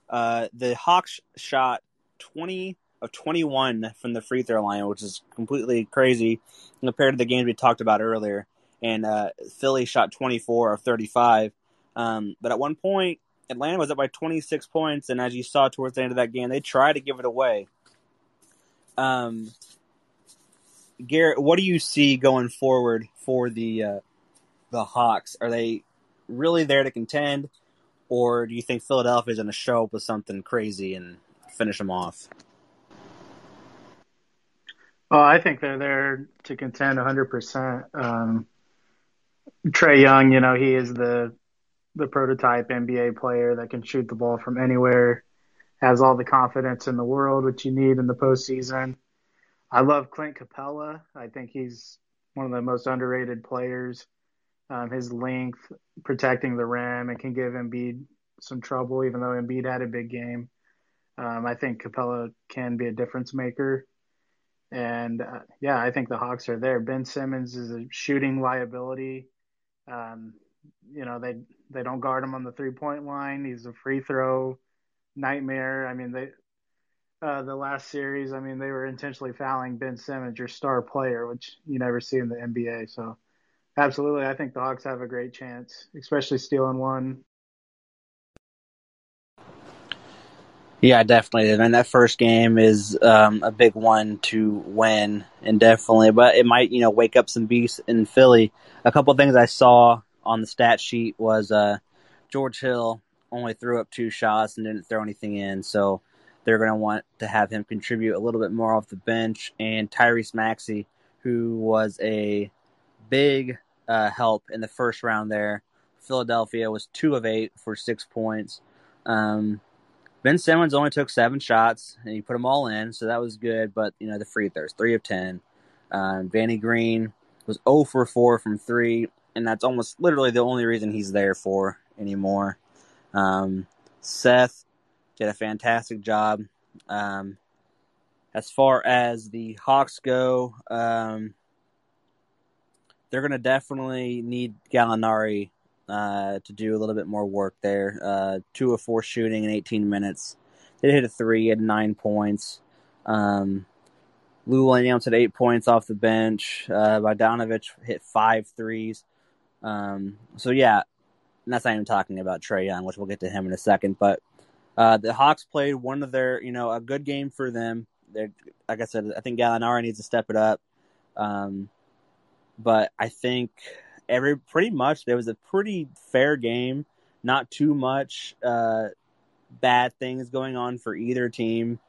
[0.10, 1.82] Uh, the Hawks shot
[2.20, 6.40] twenty of 21 from the free throw line, which is completely crazy
[6.80, 8.48] compared to the games we talked about earlier.
[8.82, 11.52] And uh, Philly shot 24 of 35.
[11.96, 15.70] Um, but at one point, Atlanta was up by 26 points, and as you saw
[15.70, 17.68] towards the end of that game, they tried to give it away.
[18.98, 19.52] Um,
[21.06, 24.00] Garrett, what do you see going forward for the uh,
[24.72, 25.38] the Hawks?
[25.40, 25.84] Are they
[26.28, 27.50] really there to contend,
[28.10, 31.18] or do you think Philadelphia is going to show up with something crazy and
[31.52, 32.28] finish them off?
[35.10, 37.86] Well, I think they're there to contend 100%.
[37.94, 38.46] Um,
[39.66, 41.34] Trae Young, you know, he is the
[41.96, 45.24] the prototype NBA player that can shoot the ball from anywhere,
[45.82, 48.96] has all the confidence in the world, which you need in the postseason.
[49.72, 51.02] I love Clint Capela.
[51.16, 51.98] I think he's
[52.34, 54.06] one of the most underrated players.
[54.70, 55.60] Um, his length,
[56.04, 58.04] protecting the rim, and can give Embiid
[58.42, 60.50] some trouble, even though Embiid had a big game.
[61.18, 63.86] Um, I think Capela can be a difference maker.
[64.72, 66.80] And uh, yeah, I think the Hawks are there.
[66.80, 69.28] Ben Simmons is a shooting liability.
[69.90, 70.34] Um,
[70.92, 71.36] you know, they
[71.70, 73.46] they don't guard him on the three point line.
[73.46, 74.60] He's a free throw
[75.16, 75.88] nightmare.
[75.88, 76.30] I mean, they
[77.22, 81.28] uh, the last series, I mean, they were intentionally fouling Ben Simmons, your star player,
[81.28, 82.90] which you never see in the NBA.
[82.90, 83.18] So,
[83.78, 87.24] absolutely, I think the Hawks have a great chance, especially stealing one
[90.82, 91.50] Yeah, definitely.
[91.52, 96.12] And that first game is um, a big one to win, and definitely.
[96.12, 98.52] But it might, you know, wake up some beasts in Philly.
[98.86, 101.80] A couple things I saw on the stat sheet was uh,
[102.30, 103.02] George Hill
[103.32, 106.02] only threw up two shots and didn't throw anything in, so
[106.48, 109.54] they're going to want to have him contribute a little bit more off the bench.
[109.60, 110.88] And Tyrese Maxey,
[111.20, 112.50] who was a
[113.10, 113.58] big
[113.90, 115.62] uh, help in the first round there.
[116.00, 118.62] Philadelphia was two of eight for six points.
[119.06, 119.60] Um,
[120.24, 123.36] Ben Simmons only took seven shots and he put them all in, so that was
[123.36, 123.74] good.
[123.74, 125.42] But you know the free throws, three of ten.
[125.92, 127.12] Um, Danny Green
[127.46, 131.36] was 0 for 4 from three, and that's almost literally the only reason he's there
[131.36, 132.58] for anymore.
[133.14, 133.68] Um,
[134.00, 134.64] Seth
[135.18, 136.44] did a fantastic job.
[136.88, 137.38] Um,
[138.34, 141.34] as far as the Hawks go, um,
[143.10, 145.50] they're going to definitely need Gallinari
[145.90, 148.00] uh, to do a little bit more work there.
[148.04, 150.38] Uh, two of four shooting in 18 minutes.
[150.82, 152.62] They hit a three, had nine points.
[153.06, 153.66] Um,
[154.46, 156.68] Lou Williams had eight points off the bench.
[156.70, 159.04] Uh, Bogdanovich hit five threes.
[159.64, 160.82] Um, so yeah,
[161.46, 163.58] and that's not even talking about Trae Young, which we'll get to him in a
[163.58, 163.98] second.
[163.98, 164.20] But
[164.78, 167.88] uh, the Hawks played one of their, you know, a good game for them.
[168.14, 168.32] They're,
[168.70, 170.62] like I said, I think Gallinari needs to step it up.
[171.16, 171.70] Um,
[172.60, 173.52] but I think
[174.08, 176.86] every pretty much there was a pretty fair game,
[177.24, 178.90] not too much uh,
[179.50, 181.80] bad things going on for either team,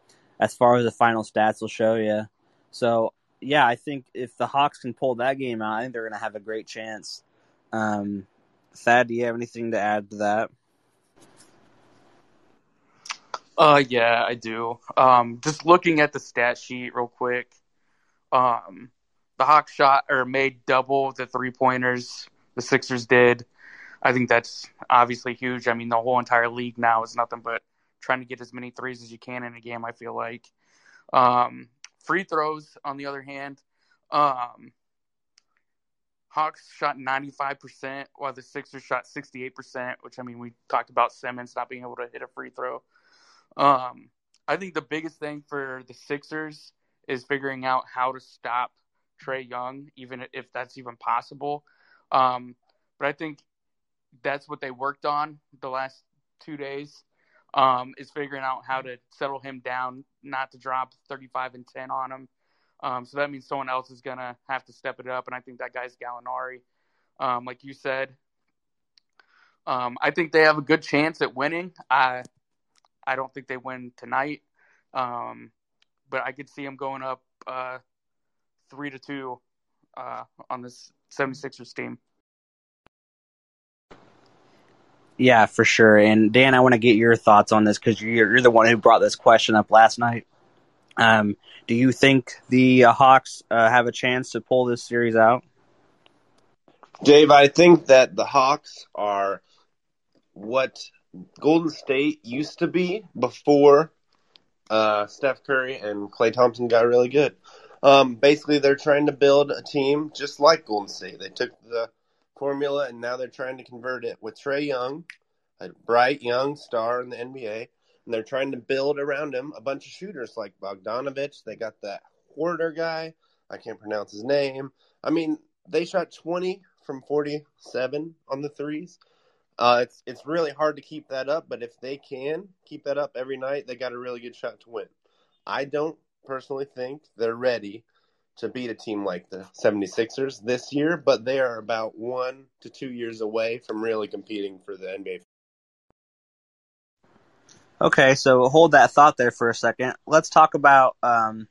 [0.41, 2.27] as far as the final stats will show you.
[2.71, 6.09] So yeah, I think if the Hawks can pull that game out, I think they're
[6.09, 7.23] going to have a great chance.
[7.73, 8.27] Um,
[8.75, 10.51] Thad, do you have anything to add to that?
[13.59, 14.79] Uh, yeah, I do.
[14.97, 17.51] Um, just looking at the stat sheet real quick.
[18.31, 18.91] Um,
[19.37, 23.45] the Hawks shot or made double the three pointers the Sixers did.
[24.01, 25.67] I think that's obviously huge.
[25.67, 27.63] I mean, the whole entire league now is nothing but
[28.01, 29.85] trying to get as many threes as you can in a game.
[29.85, 30.47] I feel like.
[31.13, 31.69] Um,
[32.05, 33.61] free throws, on the other hand,
[34.11, 34.73] um,
[36.29, 41.55] Hawks shot 95%, while the Sixers shot 68%, which I mean, we talked about Simmons
[41.57, 42.83] not being able to hit a free throw.
[43.59, 44.09] Um,
[44.47, 46.73] I think the biggest thing for the Sixers
[47.07, 48.73] is figuring out how to stop
[49.23, 51.65] Trae Young, even if that's even possible.
[52.13, 52.55] Um,
[52.99, 53.41] but I think
[54.23, 56.03] that's what they worked on the last
[56.41, 57.03] two days
[57.55, 61.91] um, is figuring out how to settle him down, not to drop 35 and 10
[61.91, 62.29] on him.
[62.81, 65.27] Um, so that means someone else is going to have to step it up.
[65.27, 66.61] And I think that guy's Gallinari.
[67.19, 68.15] Um, like you said,
[69.67, 71.73] um, I think they have a good chance at winning.
[71.91, 72.23] I,
[73.09, 74.43] I don't think they win tonight.
[74.93, 75.51] Um,
[76.11, 77.79] but I could see them going up uh,
[78.71, 79.41] three to two
[79.97, 81.99] uh, on this 76ers team.
[85.17, 85.97] Yeah, for sure.
[85.97, 88.67] And Dan, I want to get your thoughts on this because you're, you're the one
[88.69, 90.27] who brought this question up last night.
[90.97, 91.37] Um,
[91.67, 95.45] do you think the uh, Hawks uh, have a chance to pull this series out?
[97.03, 99.43] Dave, I think that the Hawks are
[100.35, 100.79] what
[101.41, 103.93] Golden State used to be before
[104.71, 107.37] uh, Steph Curry and Klay Thompson got really good.
[107.83, 111.19] Um, basically, they're trying to build a team just like Golden State.
[111.21, 111.91] They took the
[112.37, 115.05] formula, and now they're trying to convert it with Trae Young,
[115.61, 117.69] a bright young star in the NBA,
[118.05, 121.45] and they're trying to build around him a bunch of shooters like Bogdanovich.
[121.45, 122.03] They got that
[122.35, 123.15] Hoarder guy.
[123.51, 124.73] I can't pronounce his name.
[125.03, 125.39] I mean,
[125.69, 128.99] they shot 20 from 47 on the threes.
[129.59, 132.97] Uh, it's it's really hard to keep that up, but if they can keep that
[132.97, 134.87] up every night, they got a really good shot to win.
[135.47, 137.85] I don't personally think they're ready
[138.37, 142.71] to beat a team like the 76ers this year, but they are about one to
[142.71, 145.23] two years away from really competing for the NBA.
[147.81, 149.95] Okay, so hold that thought there for a second.
[150.07, 151.49] Let's talk about um,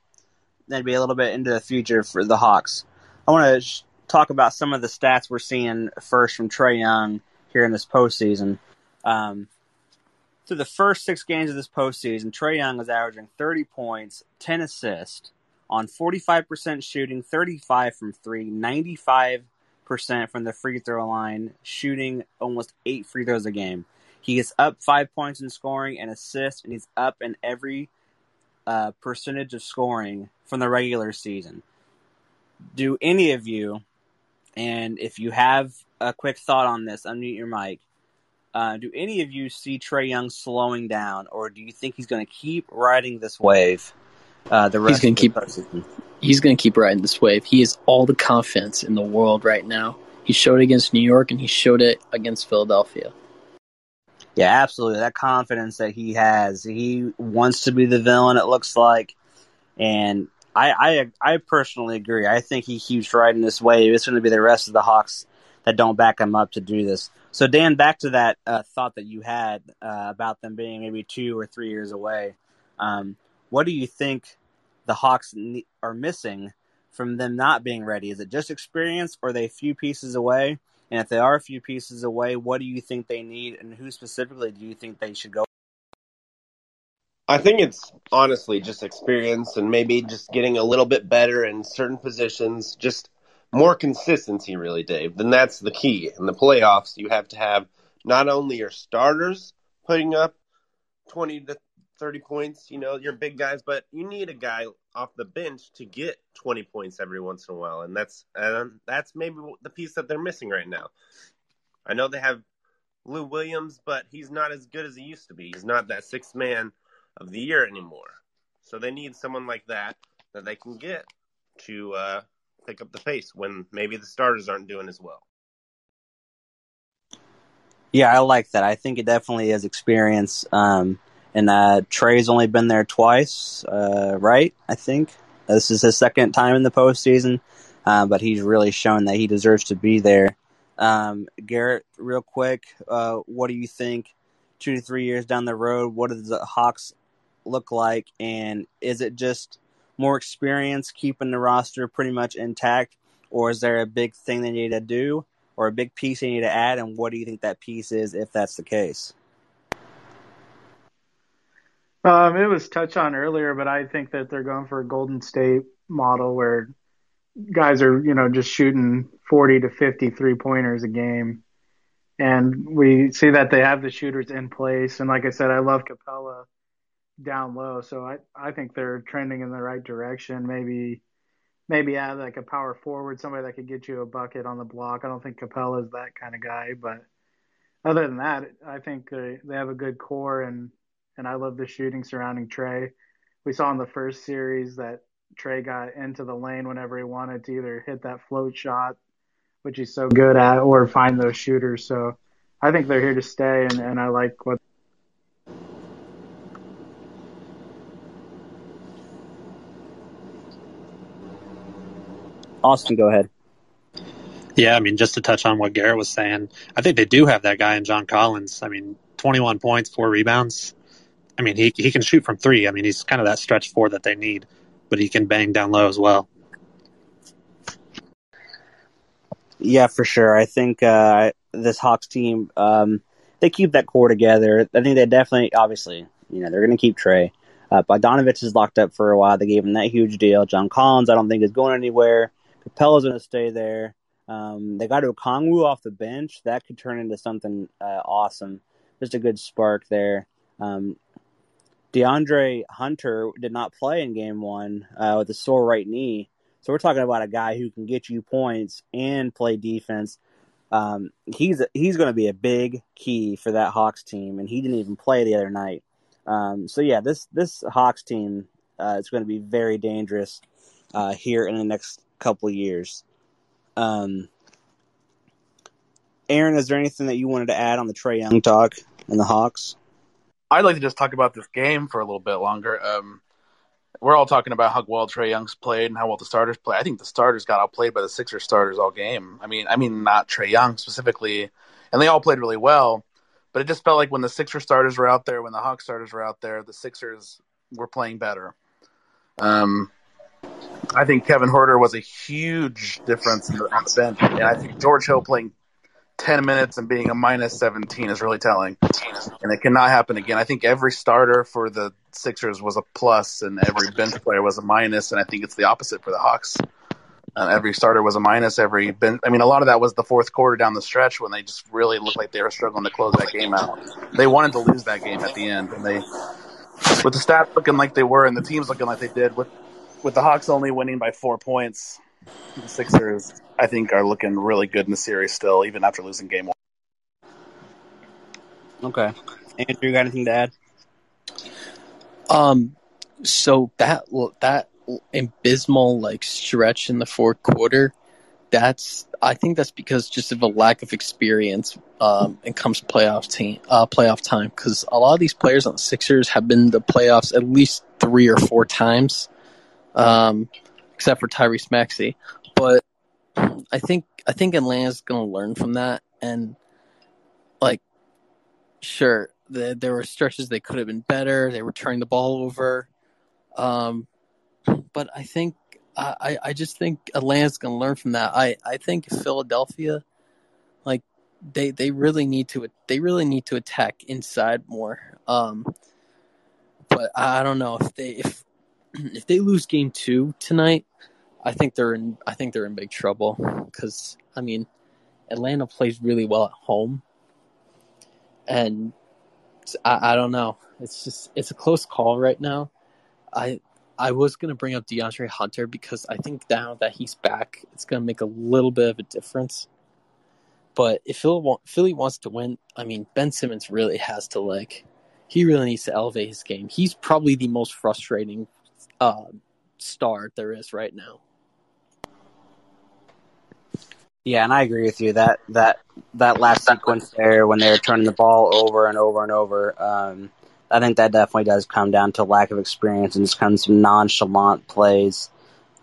[0.66, 2.84] maybe a little bit into the future for the Hawks.
[3.26, 6.80] I want to sh- talk about some of the stats we're seeing first from Trae
[6.80, 7.20] Young
[7.58, 8.56] here in this postseason.
[9.04, 9.48] Um,
[10.46, 14.60] through the first six games of this postseason, Trae Young is averaging 30 points, 10
[14.60, 15.32] assists,
[15.68, 19.42] on 45% shooting, 35 from three, 95%
[20.30, 23.84] from the free throw line, shooting almost eight free throws a game.
[24.20, 27.88] He is up five points in scoring and assists, and he's up in every
[28.68, 31.64] uh, percentage of scoring from the regular season.
[32.76, 33.80] Do any of you,
[34.58, 37.78] and if you have a quick thought on this, unmute your mic.
[38.52, 42.06] Uh, do any of you see Trae Young slowing down, or do you think he's
[42.06, 43.92] going to keep riding this wave?
[44.50, 45.36] Uh, the he's going to keep
[46.20, 47.44] he's going to keep riding this wave.
[47.44, 49.96] He has all the confidence in the world right now.
[50.24, 53.12] He showed it against New York, and he showed it against Philadelphia.
[54.34, 55.00] Yeah, absolutely.
[55.00, 58.36] That confidence that he has, he wants to be the villain.
[58.36, 59.14] It looks like,
[59.78, 62.26] and I, I, I personally agree.
[62.26, 63.92] I think he keeps riding this wave.
[63.92, 65.26] It's going to be the rest of the Hawks
[65.64, 67.10] that don't back him up to do this.
[67.30, 71.04] So, Dan, back to that uh, thought that you had uh, about them being maybe
[71.04, 72.34] two or three years away.
[72.78, 73.16] Um,
[73.50, 74.24] what do you think
[74.86, 75.34] the Hawks
[75.82, 76.52] are missing
[76.90, 78.10] from them not being ready?
[78.10, 80.58] Is it just experience, or are they a few pieces away?
[80.90, 83.74] And if they are a few pieces away, what do you think they need, and
[83.74, 85.44] who specifically do you think they should go?
[87.28, 91.62] I think it's honestly just experience and maybe just getting a little bit better in
[91.62, 93.10] certain positions, just
[93.52, 95.16] more consistency, really, Dave.
[95.16, 96.10] Then that's the key.
[96.18, 97.66] In the playoffs, you have to have
[98.02, 99.52] not only your starters
[99.86, 100.34] putting up
[101.10, 101.56] 20 to
[101.98, 104.64] 30 points, you know, your big guys, but you need a guy
[104.94, 107.82] off the bench to get 20 points every once in a while.
[107.82, 108.24] And that's
[108.86, 110.88] that's maybe the piece that they're missing right now.
[111.86, 112.40] I know they have
[113.04, 115.50] Lou Williams, but he's not as good as he used to be.
[115.52, 116.72] He's not that sixth man
[117.18, 118.14] of the year anymore.
[118.62, 119.96] So they need someone like that
[120.32, 121.04] that they can get
[121.66, 122.20] to uh,
[122.66, 125.22] pick up the pace when maybe the starters aren't doing as well.
[127.92, 128.62] Yeah, I like that.
[128.62, 130.44] I think it definitely is experience.
[130.52, 130.98] Um,
[131.34, 134.54] and uh, Trae's only been there twice, uh, right?
[134.68, 135.10] I think
[135.46, 137.40] this is his second time in the postseason,
[137.86, 140.36] uh, but he's really shown that he deserves to be there.
[140.76, 144.14] Um, Garrett, real quick, uh, what do you think?
[144.58, 146.92] Two to three years down the road, what does the Hawks
[147.48, 148.08] look like?
[148.20, 149.58] And is it just
[149.98, 152.96] more experience keeping the roster pretty much intact,
[153.30, 155.24] or is there a big thing they need to do,
[155.56, 156.78] or a big piece they need to add?
[156.78, 159.12] And what do you think that piece is, if that's the case?
[162.04, 165.20] Um, it was touched on earlier, but I think that they're going for a Golden
[165.20, 166.70] State model where
[167.52, 171.42] guys are, you know, just shooting 40 to 50 three pointers a game.
[172.18, 175.00] And we see that they have the shooters in place.
[175.00, 176.44] And like I said, I love Capela
[177.22, 177.80] down low.
[177.80, 180.46] So I, I think they're trending in the right direction.
[180.46, 181.02] Maybe,
[181.68, 184.64] maybe add like a power forward, somebody that could get you a bucket on the
[184.64, 185.04] block.
[185.04, 187.04] I don't think Capela is that kind of guy, but
[187.84, 190.70] other than that, I think they, they have a good core and,
[191.16, 192.90] and I love the shooting surrounding Trae.
[193.44, 195.00] We saw in the first series that
[195.40, 198.96] Trae got into the lane whenever he wanted to either hit that float shot,
[199.62, 201.86] which he's so good at, or find those shooters.
[201.86, 202.16] So
[202.60, 204.60] I think they're here to stay, and, and I like what.
[212.62, 213.28] Austin, go ahead.
[214.56, 217.26] Yeah, I mean, just to touch on what Garrett was saying, I think they do
[217.26, 218.62] have that guy in John Collins.
[218.62, 220.74] I mean, 21 points, four rebounds.
[221.38, 222.66] I mean, he he can shoot from three.
[222.66, 224.46] I mean, he's kind of that stretch four that they need,
[224.88, 226.28] but he can bang down low as well.
[229.60, 230.36] Yeah, for sure.
[230.36, 233.00] I think uh, this Hawks team, um,
[233.40, 234.68] they keep that core together.
[234.74, 237.30] I think they definitely, obviously, you know, they're going to keep Trae.
[237.70, 239.36] Uh, Bogdanovich is locked up for a while.
[239.36, 240.46] They gave him that huge deal.
[240.46, 242.32] John Collins, I don't think is going anywhere.
[242.68, 243.94] Capela's going to stay there.
[244.28, 246.42] Um, they got Okongwu off the bench.
[246.44, 248.60] That could turn into something uh, awesome.
[249.00, 250.26] Just a good spark there.
[250.60, 250.96] Um,
[251.92, 256.28] DeAndre Hunter did not play in game one uh, with a sore right knee.
[256.60, 260.18] So we're talking about a guy who can get you points and play defense.
[260.70, 264.60] Um, he's he's going to be a big key for that Hawks team, and he
[264.60, 265.82] didn't even play the other night.
[266.26, 268.48] Um, so yeah, this this Hawks team
[268.78, 270.42] uh, is going to be very dangerous
[270.92, 273.04] uh, here in the next couple years.
[273.76, 274.28] Um,
[276.28, 278.74] Aaron, is there anything that you wanted to add on the Trae Young talk
[279.08, 279.76] and the Hawks?
[280.50, 282.82] I'd like to just talk about this game for a little bit longer.
[282.84, 283.20] Um,
[284.00, 286.76] we're all talking about how well Trae Young's played and how well the starters play.
[286.76, 289.40] I think the starters got outplayed by the Sixers starters all game.
[289.42, 291.50] I mean, I mean not Trae Young specifically,
[291.92, 293.04] and they all played really well.
[293.52, 295.84] But it just felt like when the Sixers starters were out there, when the Hawks
[295.84, 297.40] starters were out there, the Sixers
[297.72, 298.54] were playing better.
[299.38, 299.90] Um,
[300.94, 305.06] I think Kevin Huerter was a huge difference on the bench, and I think George
[305.06, 305.52] Hill playing
[306.18, 308.76] 10 minutes and being a minus 17 is really telling.
[309.40, 310.36] And it cannot happen again.
[310.36, 314.58] I think every starter for the Sixers was a plus and every bench player was
[314.58, 316.56] a minus, and I think it's the opposite for the Hawks.
[317.36, 318.58] Uh, every starter was a minus.
[318.58, 321.20] Every bench, I mean, a lot of that was the fourth quarter down the stretch
[321.20, 323.78] when they just really looked like they were struggling to close that game out.
[324.12, 327.76] They wanted to lose that game at the end, and they, with the stats looking
[327.76, 329.46] like they were and the teams looking like they did, with
[330.02, 331.98] with the Hawks only winning by four points,
[332.56, 336.28] the Sixers, I think, are looking really good in the series still, even after losing
[336.28, 336.54] game one.
[338.82, 339.12] Okay.
[339.58, 340.52] Andrew, you got anything to add?
[342.30, 342.76] Um,
[343.22, 344.04] so that
[344.40, 344.68] that
[345.12, 347.92] abysmal like stretch in the fourth quarter,
[348.50, 353.30] that's I think that's because just of a lack of experience um, and comes playoff
[353.30, 356.70] team uh, playoff time because a lot of these players on the Sixers have been
[356.70, 359.28] the playoffs at least three or four times,
[359.98, 360.48] um,
[360.94, 362.16] except for Tyrese Maxey.
[362.54, 362.84] But
[363.36, 366.56] I think I think Atlanta's going to learn from that and
[367.60, 367.82] like
[368.80, 371.50] sure the, there were stretches they could have been better.
[371.50, 372.88] They were turning the ball over.
[373.56, 374.06] Um,
[374.92, 375.54] but I think
[375.96, 378.30] I, I just think Atlanta's going to learn from that.
[378.34, 380.04] I, I think Philadelphia,
[380.84, 381.02] like
[381.52, 385.00] they they really need to they really need to attack inside more.
[385.26, 385.66] Um,
[386.88, 388.44] but I don't know if they if
[388.98, 390.86] if they lose game two tonight,
[391.44, 394.66] I think they're in I think they're in big trouble because I mean
[395.30, 397.02] Atlanta plays really well at home,
[398.46, 398.92] and
[399.84, 400.58] I, I don't know.
[400.80, 402.70] It's just it's a close call right now.
[403.32, 403.60] I
[403.98, 407.84] I was gonna bring up DeAndre Hunter because I think now that he's back, it's
[407.84, 409.68] gonna make a little bit of a difference.
[410.74, 414.84] But if Philly wants to win, I mean Ben Simmons really has to like
[415.28, 416.68] he really needs to elevate his game.
[416.68, 418.46] He's probably the most frustrating
[419.00, 419.24] uh,
[419.78, 421.20] star there is right now.
[424.24, 425.80] Yeah, and I agree with you that that
[426.14, 429.74] that last sequence there when they were turning the ball over and over and over.
[429.82, 430.30] Um,
[430.70, 433.60] I think that definitely does come down to lack of experience and just kind of
[433.60, 435.30] some nonchalant plays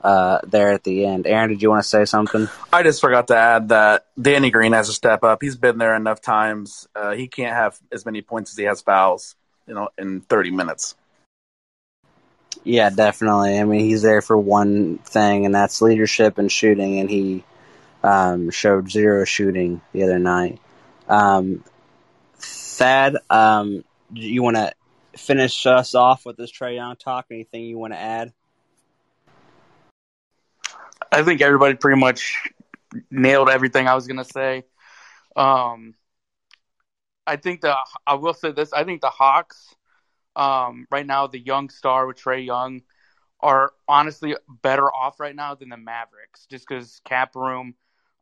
[0.03, 1.25] uh, there at the end.
[1.25, 2.47] Aaron, did you want to say something?
[2.71, 5.41] I just forgot to add that Danny Green has to step up.
[5.41, 6.87] He's been there enough times.
[6.95, 9.35] Uh, he can't have as many points as he has fouls,
[9.67, 10.93] you know, in 30 minutes.
[12.65, 13.59] Yeah, definitely.
[13.59, 17.43] I mean, he's there for one thing, and that's leadership and shooting, and he
[18.03, 20.59] um, showed zero shooting the other night.
[21.07, 21.63] Um,
[22.37, 24.73] Thad, um, do you want to
[25.15, 27.27] finish us off with this Trae Young talk?
[27.29, 28.33] Anything you want to add?
[31.11, 32.49] I think everybody pretty much
[33.11, 34.63] nailed everything I was gonna say.
[35.35, 35.93] Um,
[37.27, 38.73] I think the I will say this.
[38.73, 39.75] I think the Hawks,
[40.35, 42.81] um, right now, the young star with Trae Young,
[43.39, 47.75] are honestly better off right now than the Mavericks, just because cap room.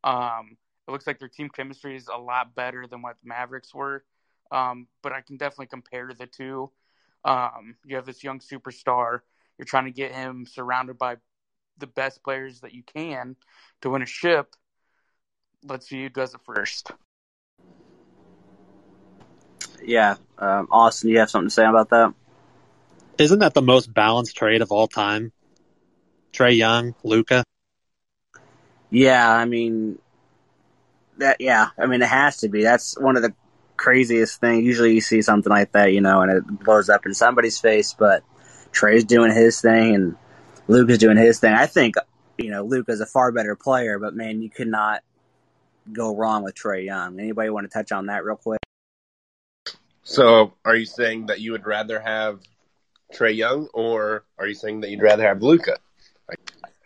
[0.04, 0.58] Um,
[0.88, 4.04] it looks like their team chemistry is a lot better than what the Mavericks were.
[4.52, 6.72] Um, but I can definitely compare the two.
[7.24, 9.20] Um, you have this young superstar.
[9.58, 11.18] You're trying to get him surrounded by
[11.78, 13.36] the best players that you can
[13.82, 14.56] to win a ship.
[15.64, 16.92] Let's see who does it first.
[19.86, 22.14] Yeah, um, Austin, you have something to say about that?
[23.18, 25.32] Isn't that the most balanced trade of all time?
[26.34, 27.44] Trae Young, Luka.
[28.90, 30.00] Yeah, I mean
[31.18, 31.38] that.
[31.40, 32.64] Yeah, I mean it has to be.
[32.64, 33.34] That's one of the
[33.78, 34.64] craziest things.
[34.64, 37.94] Usually, you see something like that, you know, and it blows up in somebody's face.
[37.94, 38.24] But
[38.72, 40.16] Trae's doing his thing, and
[40.68, 41.54] Luka's doing his thing.
[41.54, 41.96] I think
[42.38, 45.04] you know Luka's a far better player, but man, you could not
[45.92, 47.20] go wrong with Trae Young.
[47.20, 48.63] Anybody want to touch on that real quick?
[50.04, 52.42] So, are you saying that you would rather have
[53.14, 55.78] Trae Young, or are you saying that you'd rather have Luka?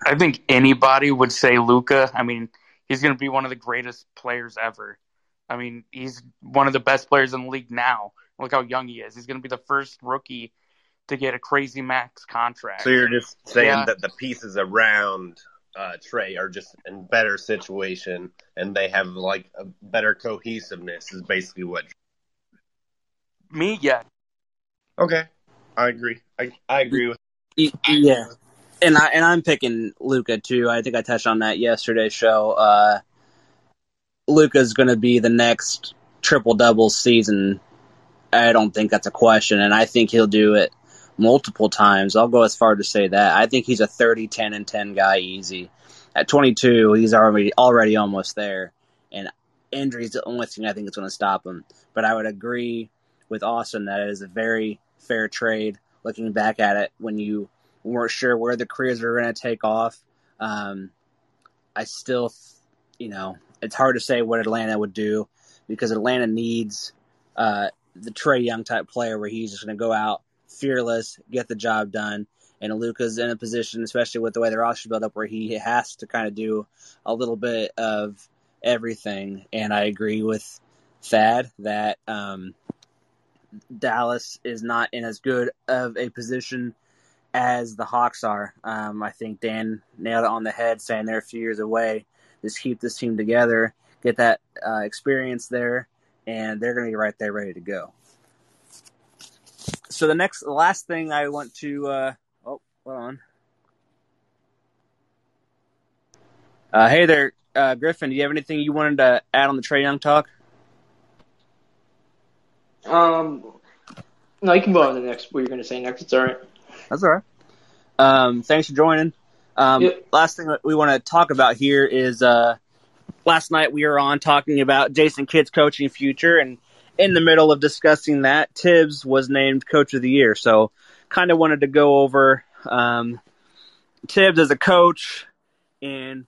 [0.05, 2.11] I think anybody would say Luka.
[2.13, 2.49] I mean,
[2.88, 4.99] he's going to be one of the greatest players ever.
[5.49, 8.11] I mean, he's one of the best players in the league now.
[8.39, 9.15] Look how young he is.
[9.15, 10.53] He's going to be the first rookie
[11.07, 12.84] to get a crazy max contract.
[12.84, 13.86] So you're just saying Yeah.
[13.86, 15.39] that the pieces around
[15.76, 21.13] uh, Trae are just in better situation, and they have like a better cohesiveness.
[21.13, 21.86] Is basically what.
[23.52, 24.04] Me, yeah.
[25.00, 25.24] Okay,
[25.76, 26.22] I agree.
[26.39, 27.18] I I agree with.
[27.58, 28.26] Y- Yeah,
[28.82, 30.70] and I and I'm picking Luka too.
[30.70, 32.52] I think I touched on that yesterday's show.
[32.52, 33.00] Uh,
[34.28, 37.60] Luka's going to be the next triple double season.
[38.34, 40.74] I don't think that's a question, and I think he'll do it
[41.18, 42.16] multiple times.
[42.16, 43.38] I'll go as far to say that.
[43.38, 45.72] I think he's a 30, 10, and 10 guy easy.
[46.16, 48.74] At 22, he's already already almost there,
[49.12, 49.30] and
[49.72, 51.64] injuries the only thing I think is going to stop him.
[51.93, 52.89] But I would agree
[53.30, 55.80] with Austin that it is a very fair trade.
[56.03, 57.49] Looking back at it, when you
[57.84, 59.97] weren't sure where the careers were going to take off,
[60.39, 60.91] um,
[61.75, 62.34] I still,
[62.97, 65.28] you know, it's hard to say what Atlanta would do
[65.67, 66.93] because Atlanta needs
[67.36, 71.47] uh, the Trae Young type player where he's just going to go out fearless, get
[71.47, 72.28] the job done.
[72.59, 75.53] And Luka's in a position, especially with the way the roster built up, where he
[75.53, 76.65] has to kind of do
[77.05, 78.28] a little bit of
[78.63, 79.45] everything.
[79.53, 80.59] And I agree with
[81.03, 82.55] Thad that um,
[83.78, 86.76] Dallas is not in as good of a position
[87.34, 88.54] as the Hawks are.
[88.64, 92.06] Um, I think Dan nailed it on the head, saying they're a few years away.
[92.41, 93.74] Just keep this team together,
[94.04, 95.88] get that uh, experience there,
[96.26, 97.93] and they're going to be right there, ready to go.
[99.89, 102.14] So the next, the last thing I want to, uh,
[102.45, 103.20] oh, hold on.
[106.72, 108.10] Uh, hey there, uh, Griffin.
[108.10, 110.30] Do you have anything you wanted to add on the Trae Young talk?
[112.88, 113.44] Um,
[114.42, 115.34] no, you can go on to the next.
[115.34, 116.04] What you're going to say next?
[116.04, 116.38] It's all right.
[116.90, 117.24] That's all right.
[118.00, 119.14] Um, thanks for joining.
[119.56, 120.08] Um, Yep.
[120.12, 122.58] Last thing that we want to talk about here is uh,
[123.26, 126.60] last night we were on talking about Jason Kidd's coaching future, and
[126.98, 130.36] in the middle of discussing that, Thibs was named Coach of the Year.
[130.36, 130.72] So,
[131.10, 133.20] kind of wanted to go over um,
[134.08, 135.26] Thibs as a coach,
[135.82, 136.28] and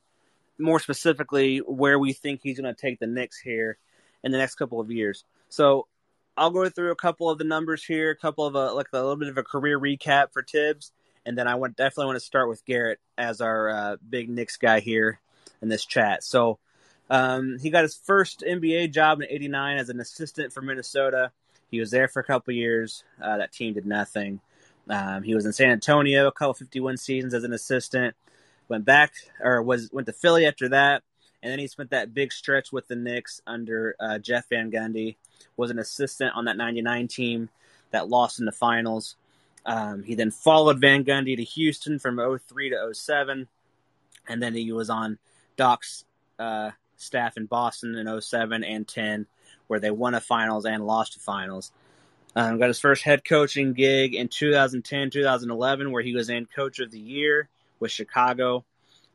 [0.58, 3.78] more specifically, where we think he's going to take the Knicks here
[4.24, 5.24] in the next couple of years.
[5.50, 5.86] So,
[6.40, 8.98] I'll go through a couple of the numbers here, a couple of a, like a
[8.98, 10.94] little bit of a career recap for Thibs,
[11.26, 14.56] and then I want definitely want to start with Garrett as our uh, big Knicks
[14.56, 15.20] guy here
[15.62, 16.24] in this chat.
[16.24, 16.58] So
[17.10, 21.32] um, he got his first NBA job in '89 as an assistant for Minnesota.
[21.70, 23.04] He was there for a couple years.
[23.22, 24.40] Uh, that team did nothing.
[24.90, 28.16] Um, he was in San Antonio a couple 51 seasons as an assistant.
[28.70, 29.12] Went back
[29.42, 31.04] or was went to Philly after that,
[31.42, 35.16] and then he spent that big stretch with the Knicks under uh, Jeff Van Gundy.
[35.58, 37.50] Was an assistant on that '99 team
[37.92, 39.16] that lost in the finals.
[39.66, 43.48] Um, he then followed Van Gundy to Houston from 03 to 07,
[44.28, 45.18] and then he was on
[45.58, 46.06] Doc's
[46.38, 49.26] uh, staff in Boston in 07 and 10,
[49.68, 51.72] where they won a finals and lost a finals.
[52.36, 56.80] Um, got his first head coaching gig in 2010, 2011, where he was named Coach
[56.80, 58.64] of the Year with Chicago.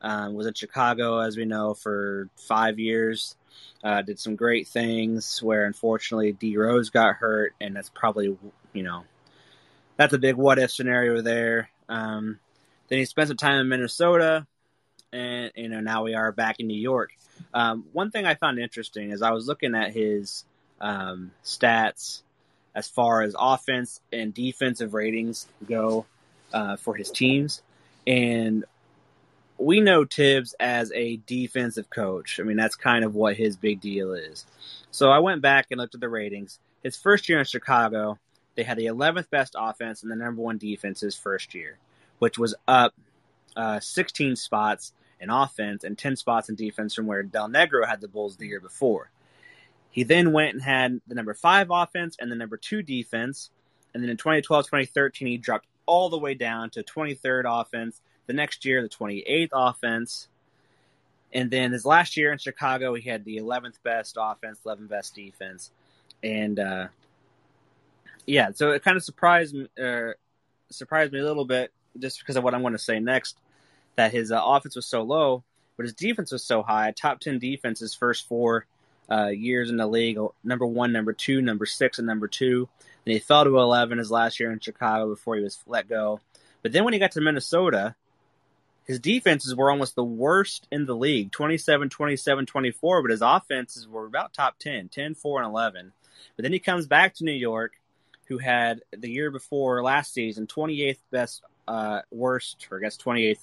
[0.05, 3.37] Um, was in Chicago, as we know, for five years.
[3.83, 5.43] Uh, did some great things.
[5.43, 8.37] Where unfortunately D Rose got hurt, and that's probably
[8.75, 9.05] you know
[9.97, 11.71] that's a big what if scenario there.
[11.89, 12.39] Um,
[12.89, 14.47] then he spent some time in Minnesota,
[15.11, 17.13] and you know now we are back in New York.
[17.55, 20.45] Um, one thing I found interesting is I was looking at his
[20.83, 22.21] um, stats
[22.75, 26.05] as far as offense and defensive ratings go
[26.53, 27.63] uh, for his teams,
[28.07, 28.67] and
[29.65, 32.39] we know Thibs as a defensive coach.
[32.41, 34.45] I mean that's kind of what his big deal is.
[34.91, 36.59] So I went back and looked at the ratings.
[36.83, 38.19] His first year in Chicago,
[38.55, 41.79] they had the 11th best offense and the number one defense his first year,
[42.19, 42.95] which was up
[43.57, 48.01] uh, 16 spots in offense and 10 spots in defense from where Del Negro had
[48.01, 49.11] the Bulls the year before.
[49.91, 53.51] He then went and had the number five offense and the number two defense.
[53.95, 58.01] And then in 2012 2013, he dropped all the way down to 23rd offense.
[58.27, 60.29] The next year, the 28th offense.
[61.33, 65.15] And then his last year in Chicago, he had the 11th best offense, 11th best
[65.15, 65.71] defense.
[66.23, 66.89] And uh,
[68.27, 70.13] yeah, so it kind of surprised me, uh,
[70.71, 73.37] surprised me a little bit just because of what I'm going to say next.
[73.97, 75.45] That his uh, offense was so low,
[75.77, 76.93] but his defense was so high.
[76.93, 78.67] Top ten defense his first four
[79.09, 82.69] uh, years in the league: number one, number two, number six, and number two.
[83.05, 86.21] Then he fell to eleven his last year in Chicago before he was let go.
[86.63, 87.95] But then when he got to Minnesota,
[88.85, 93.89] his defenses were almost the worst in the league 27 27 24 but his offenses
[93.89, 95.93] were about top 10 10 4 and 11
[96.37, 97.73] but then he comes back to new york
[98.27, 103.39] who had the year before last season 28th best, uh, worst, or I guess 28th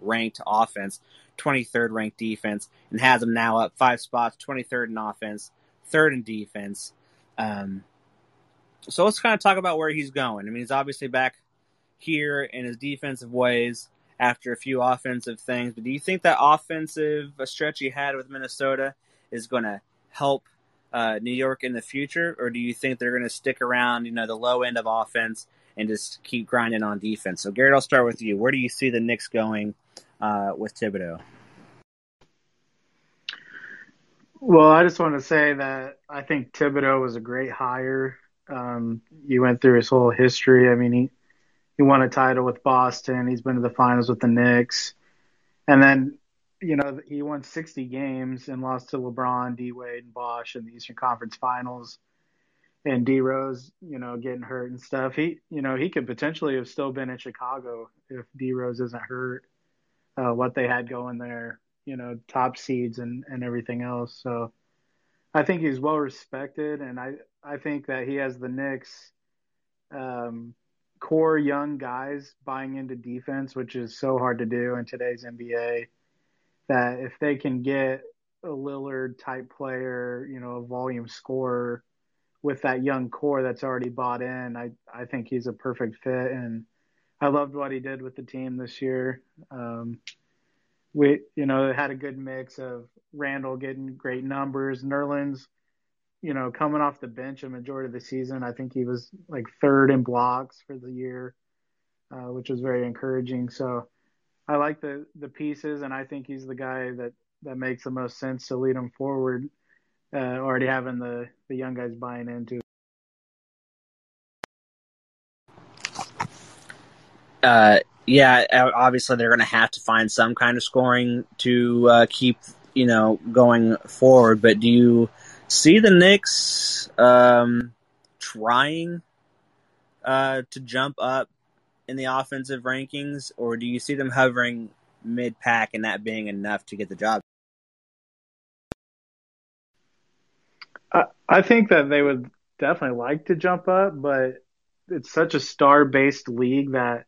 [0.00, 1.00] ranked offense,
[1.38, 5.50] 23rd ranked defense, and has him now up five spots, 23rd in offense,
[5.86, 6.92] third in defense.
[7.38, 7.84] Um,
[8.88, 10.46] so let's kind of talk about where he's going.
[10.46, 11.36] I mean, he's obviously back
[11.98, 13.88] here in his defensive ways
[14.20, 18.28] after a few offensive things, but do you think that offensive stretch he had with
[18.28, 18.94] Minnesota
[19.32, 20.44] is going to help
[20.92, 24.04] uh, New York in the future, or do you think they're going to stick around,
[24.04, 25.46] you know, the low end of offense
[25.76, 27.42] and just keep grinding on defense?
[27.42, 28.36] So, Garrett, I'll start with you.
[28.36, 29.74] Where do you see the Knicks going
[30.20, 31.20] uh, with Thibodeau?
[34.40, 38.18] Well, I just want to say that I think Thibodeau was a great hire.
[38.48, 40.70] Um, you went through his whole history.
[40.70, 41.10] I mean, he
[41.80, 43.26] he won a title with Boston.
[43.26, 44.92] He's been to the finals with the Knicks,
[45.66, 46.18] and then
[46.60, 50.66] you know, he won 60 games and lost to LeBron, D Wade, and Bosh in
[50.66, 51.98] the Eastern Conference Finals.
[52.84, 55.14] And D Rose, you know, getting hurt and stuff.
[55.14, 59.02] He, you know, he could potentially have still been in Chicago if D Rose isn't
[59.02, 59.46] hurt.
[60.18, 64.20] Uh, what they had going there, you know, top seeds and and everything else.
[64.22, 64.52] So,
[65.32, 69.12] I think he's well respected, and I I think that he has the Knicks.
[69.90, 70.54] Um,
[71.00, 75.86] core young guys buying into defense, which is so hard to do in today's NBA
[76.68, 78.02] that if they can get
[78.44, 81.82] a Lillard type player, you know, a volume scorer
[82.42, 86.30] with that young core that's already bought in, I I think he's a perfect fit,
[86.30, 86.64] and
[87.20, 89.22] I loved what he did with the team this year.
[89.50, 89.98] Um,
[90.94, 95.46] we, you know, had a good mix of Randle getting great numbers, Nerlens,
[96.22, 98.42] you know, coming off the bench a majority of the season.
[98.42, 101.34] I think he was like third in blocks for the year,
[102.12, 103.48] uh, which was very encouraging.
[103.48, 103.88] So
[104.46, 107.12] I like the the pieces, and I think he's the guy that
[107.42, 109.48] that makes the most sense to lead them forward.
[110.12, 112.60] Uh, already having the the young guys buying into.
[117.42, 118.44] Uh, yeah,
[118.74, 122.36] obviously they're going to have to find some kind of scoring to uh, keep
[122.74, 124.42] you know going forward.
[124.42, 125.08] But do you
[125.50, 127.74] see the Knicks um,
[128.18, 129.02] trying
[130.04, 131.28] uh, to jump up
[131.88, 134.70] in the offensive rankings, or do you see them hovering
[135.04, 137.20] mid pack and that being enough to get the job?
[140.92, 144.44] I, I think that they would definitely like to jump up, but
[144.88, 147.06] it's such a star based league that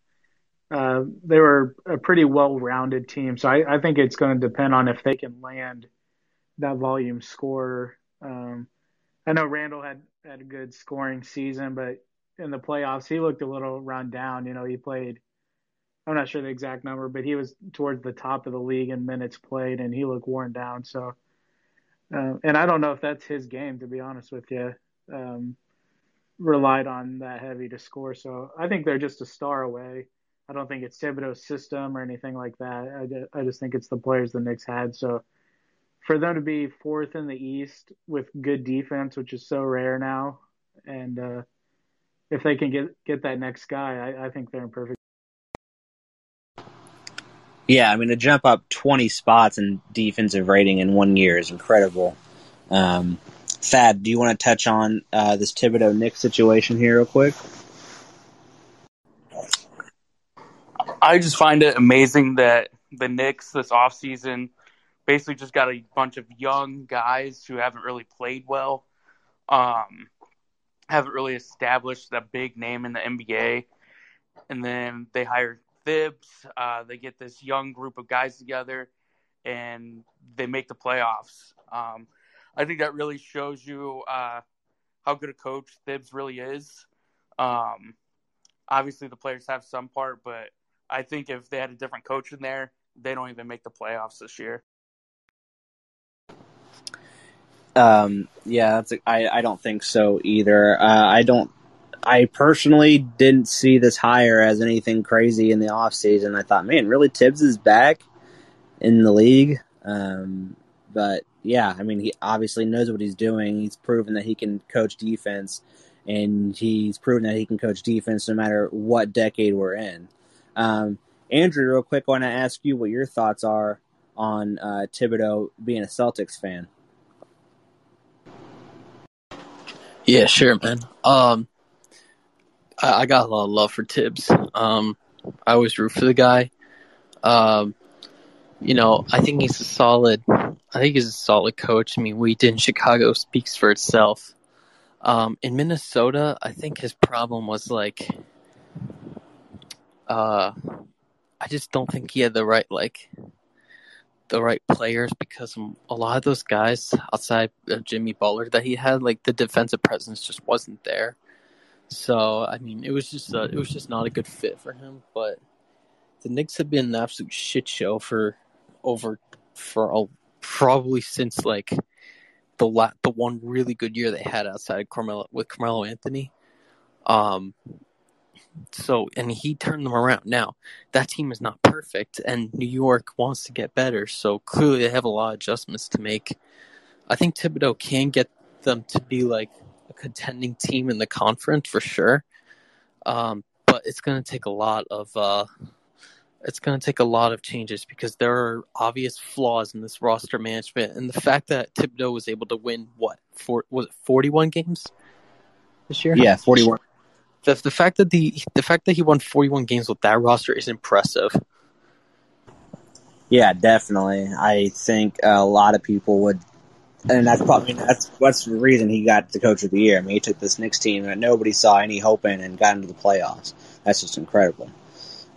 [0.70, 3.36] uh, they were a pretty well rounded team.
[3.36, 5.86] So I, I, think it's going to depend on if they can land
[6.58, 7.98] that volume score.
[8.22, 8.66] Um,
[9.26, 12.04] I know Randle had, had a good scoring season, but
[12.38, 14.46] in the playoffs, he looked a little run down.
[14.46, 15.20] You know, he played.
[16.06, 18.88] I'm not sure the exact number, but he was towards the top of the league
[18.88, 20.84] in minutes played, and he looked worn down.
[20.84, 21.14] So,
[22.12, 24.74] uh, and I don't know if that's his game, to be honest with you.
[25.12, 25.56] Um,
[26.38, 30.06] relied on that heavy to score, so I think they're just a star away.
[30.48, 33.28] I don't think it's Thibodeau's system or anything like that.
[33.34, 34.96] I, I just think it's the players the Knicks had.
[34.96, 35.22] So,
[36.06, 39.98] for them to be fourth in the East with good defense, which is so rare
[39.98, 40.40] now,
[40.86, 41.42] and uh,
[42.30, 44.96] if they can get get that next guy, I, I think they're in perfect.
[47.68, 51.50] Yeah, I mean to jump up 20 spots in defensive rating in one year is
[51.50, 52.16] incredible.
[52.70, 57.06] Um, Thad, do you want to touch on uh, this Thibodeau Knick situation here real
[57.06, 57.34] quick?
[61.00, 64.50] I just find it amazing that the Knicks this offseason
[65.06, 68.86] basically just got a bunch of young guys who haven't really played well,
[69.48, 70.08] um,
[70.88, 73.64] haven't really established a big name in the NBA,
[74.48, 76.28] and then they hire Thibs.
[76.56, 78.88] Uh, they get this young group of guys together,
[79.44, 80.04] and
[80.36, 81.52] they make the playoffs.
[81.70, 82.06] Um,
[82.56, 84.40] I think that really shows you uh,
[85.04, 86.86] how good a coach Thibs really is.
[87.38, 87.94] Um,
[88.68, 90.50] obviously, the players have some part, but
[90.88, 93.70] I think if they had a different coach in there, they don't even make the
[93.70, 94.62] playoffs this year.
[97.74, 100.80] Um, yeah, that's a, I, I don't think so either.
[100.80, 101.50] Uh, I don't.
[102.04, 106.36] I personally didn't see this hire as anything crazy in the offseason.
[106.36, 108.02] I thought, man, really, Thibs is back
[108.80, 109.60] in the league.
[109.84, 110.56] Um,
[110.92, 113.60] but yeah, I mean, he obviously knows what he's doing.
[113.60, 115.62] He's proven that he can coach defense,
[116.06, 120.08] and he's proven that he can coach defense no matter what decade we're in.
[120.56, 120.98] Um,
[121.30, 123.80] Andrew, real quick, I want to ask you what your thoughts are
[124.16, 126.68] on uh, Thibodeau being a Celtics fan.
[130.04, 130.80] Yeah, sure, man.
[131.04, 131.48] Um,
[132.80, 134.30] I, I got a lot of love for Thibs.
[134.54, 134.96] Um,
[135.46, 136.50] I always root for the guy.
[137.22, 137.74] Um,
[138.60, 140.22] you know, I think he's a solid.
[140.28, 141.98] I think he's a solid coach.
[141.98, 144.32] I mean, he did in Chicago speaks for itself.
[145.00, 148.08] Um, in Minnesota, I think his problem was like,
[150.06, 150.52] uh,
[151.40, 153.10] I just don't think he had the right like
[154.32, 155.58] the right players because
[155.90, 159.82] a lot of those guys outside of Jimmy Butler that he had, like the defensive
[159.82, 161.16] presence just wasn't there.
[161.88, 164.72] So I mean, it was just a, it was just not a good fit for
[164.72, 165.02] him.
[165.14, 165.38] But
[166.22, 168.36] the Knicks have been an absolute shit show for
[168.82, 169.18] over
[169.54, 170.04] for a,
[170.40, 171.70] probably since like
[172.56, 176.32] the la- the one really good year they had outside of Carmelo with Carmelo Anthony.
[177.04, 177.52] Um,
[178.72, 180.22] so and he turned them around.
[180.24, 180.56] Now
[180.92, 184.06] that team is not perfect, and New York wants to get better.
[184.06, 186.36] So clearly they have a lot of adjustments to make.
[187.08, 188.30] I think Thibodeau can get
[188.62, 189.50] them to be like
[189.90, 192.24] a contending team in the conference for sure.
[193.04, 195.46] Um, but it's going to take a lot of uh,
[196.44, 200.02] it's going to take a lot of changes because there are obvious flaws in this
[200.02, 203.92] roster management, and the fact that Thibodeau was able to win what for was it
[204.04, 204.86] forty one games
[205.88, 206.14] this year?
[206.16, 206.78] Yeah, forty one.
[207.44, 210.20] The, the fact that the the fact that he won forty one games with that
[210.20, 211.34] roster is impressive.
[213.28, 214.28] Yeah, definitely.
[214.38, 216.38] I think a lot of people would,
[217.08, 219.98] and that's probably that's what's the reason he got the coach of the year.
[219.98, 222.76] I mean, he took this Knicks team that nobody saw any hope in and got
[222.76, 223.54] into the playoffs.
[223.84, 224.70] That's just incredible.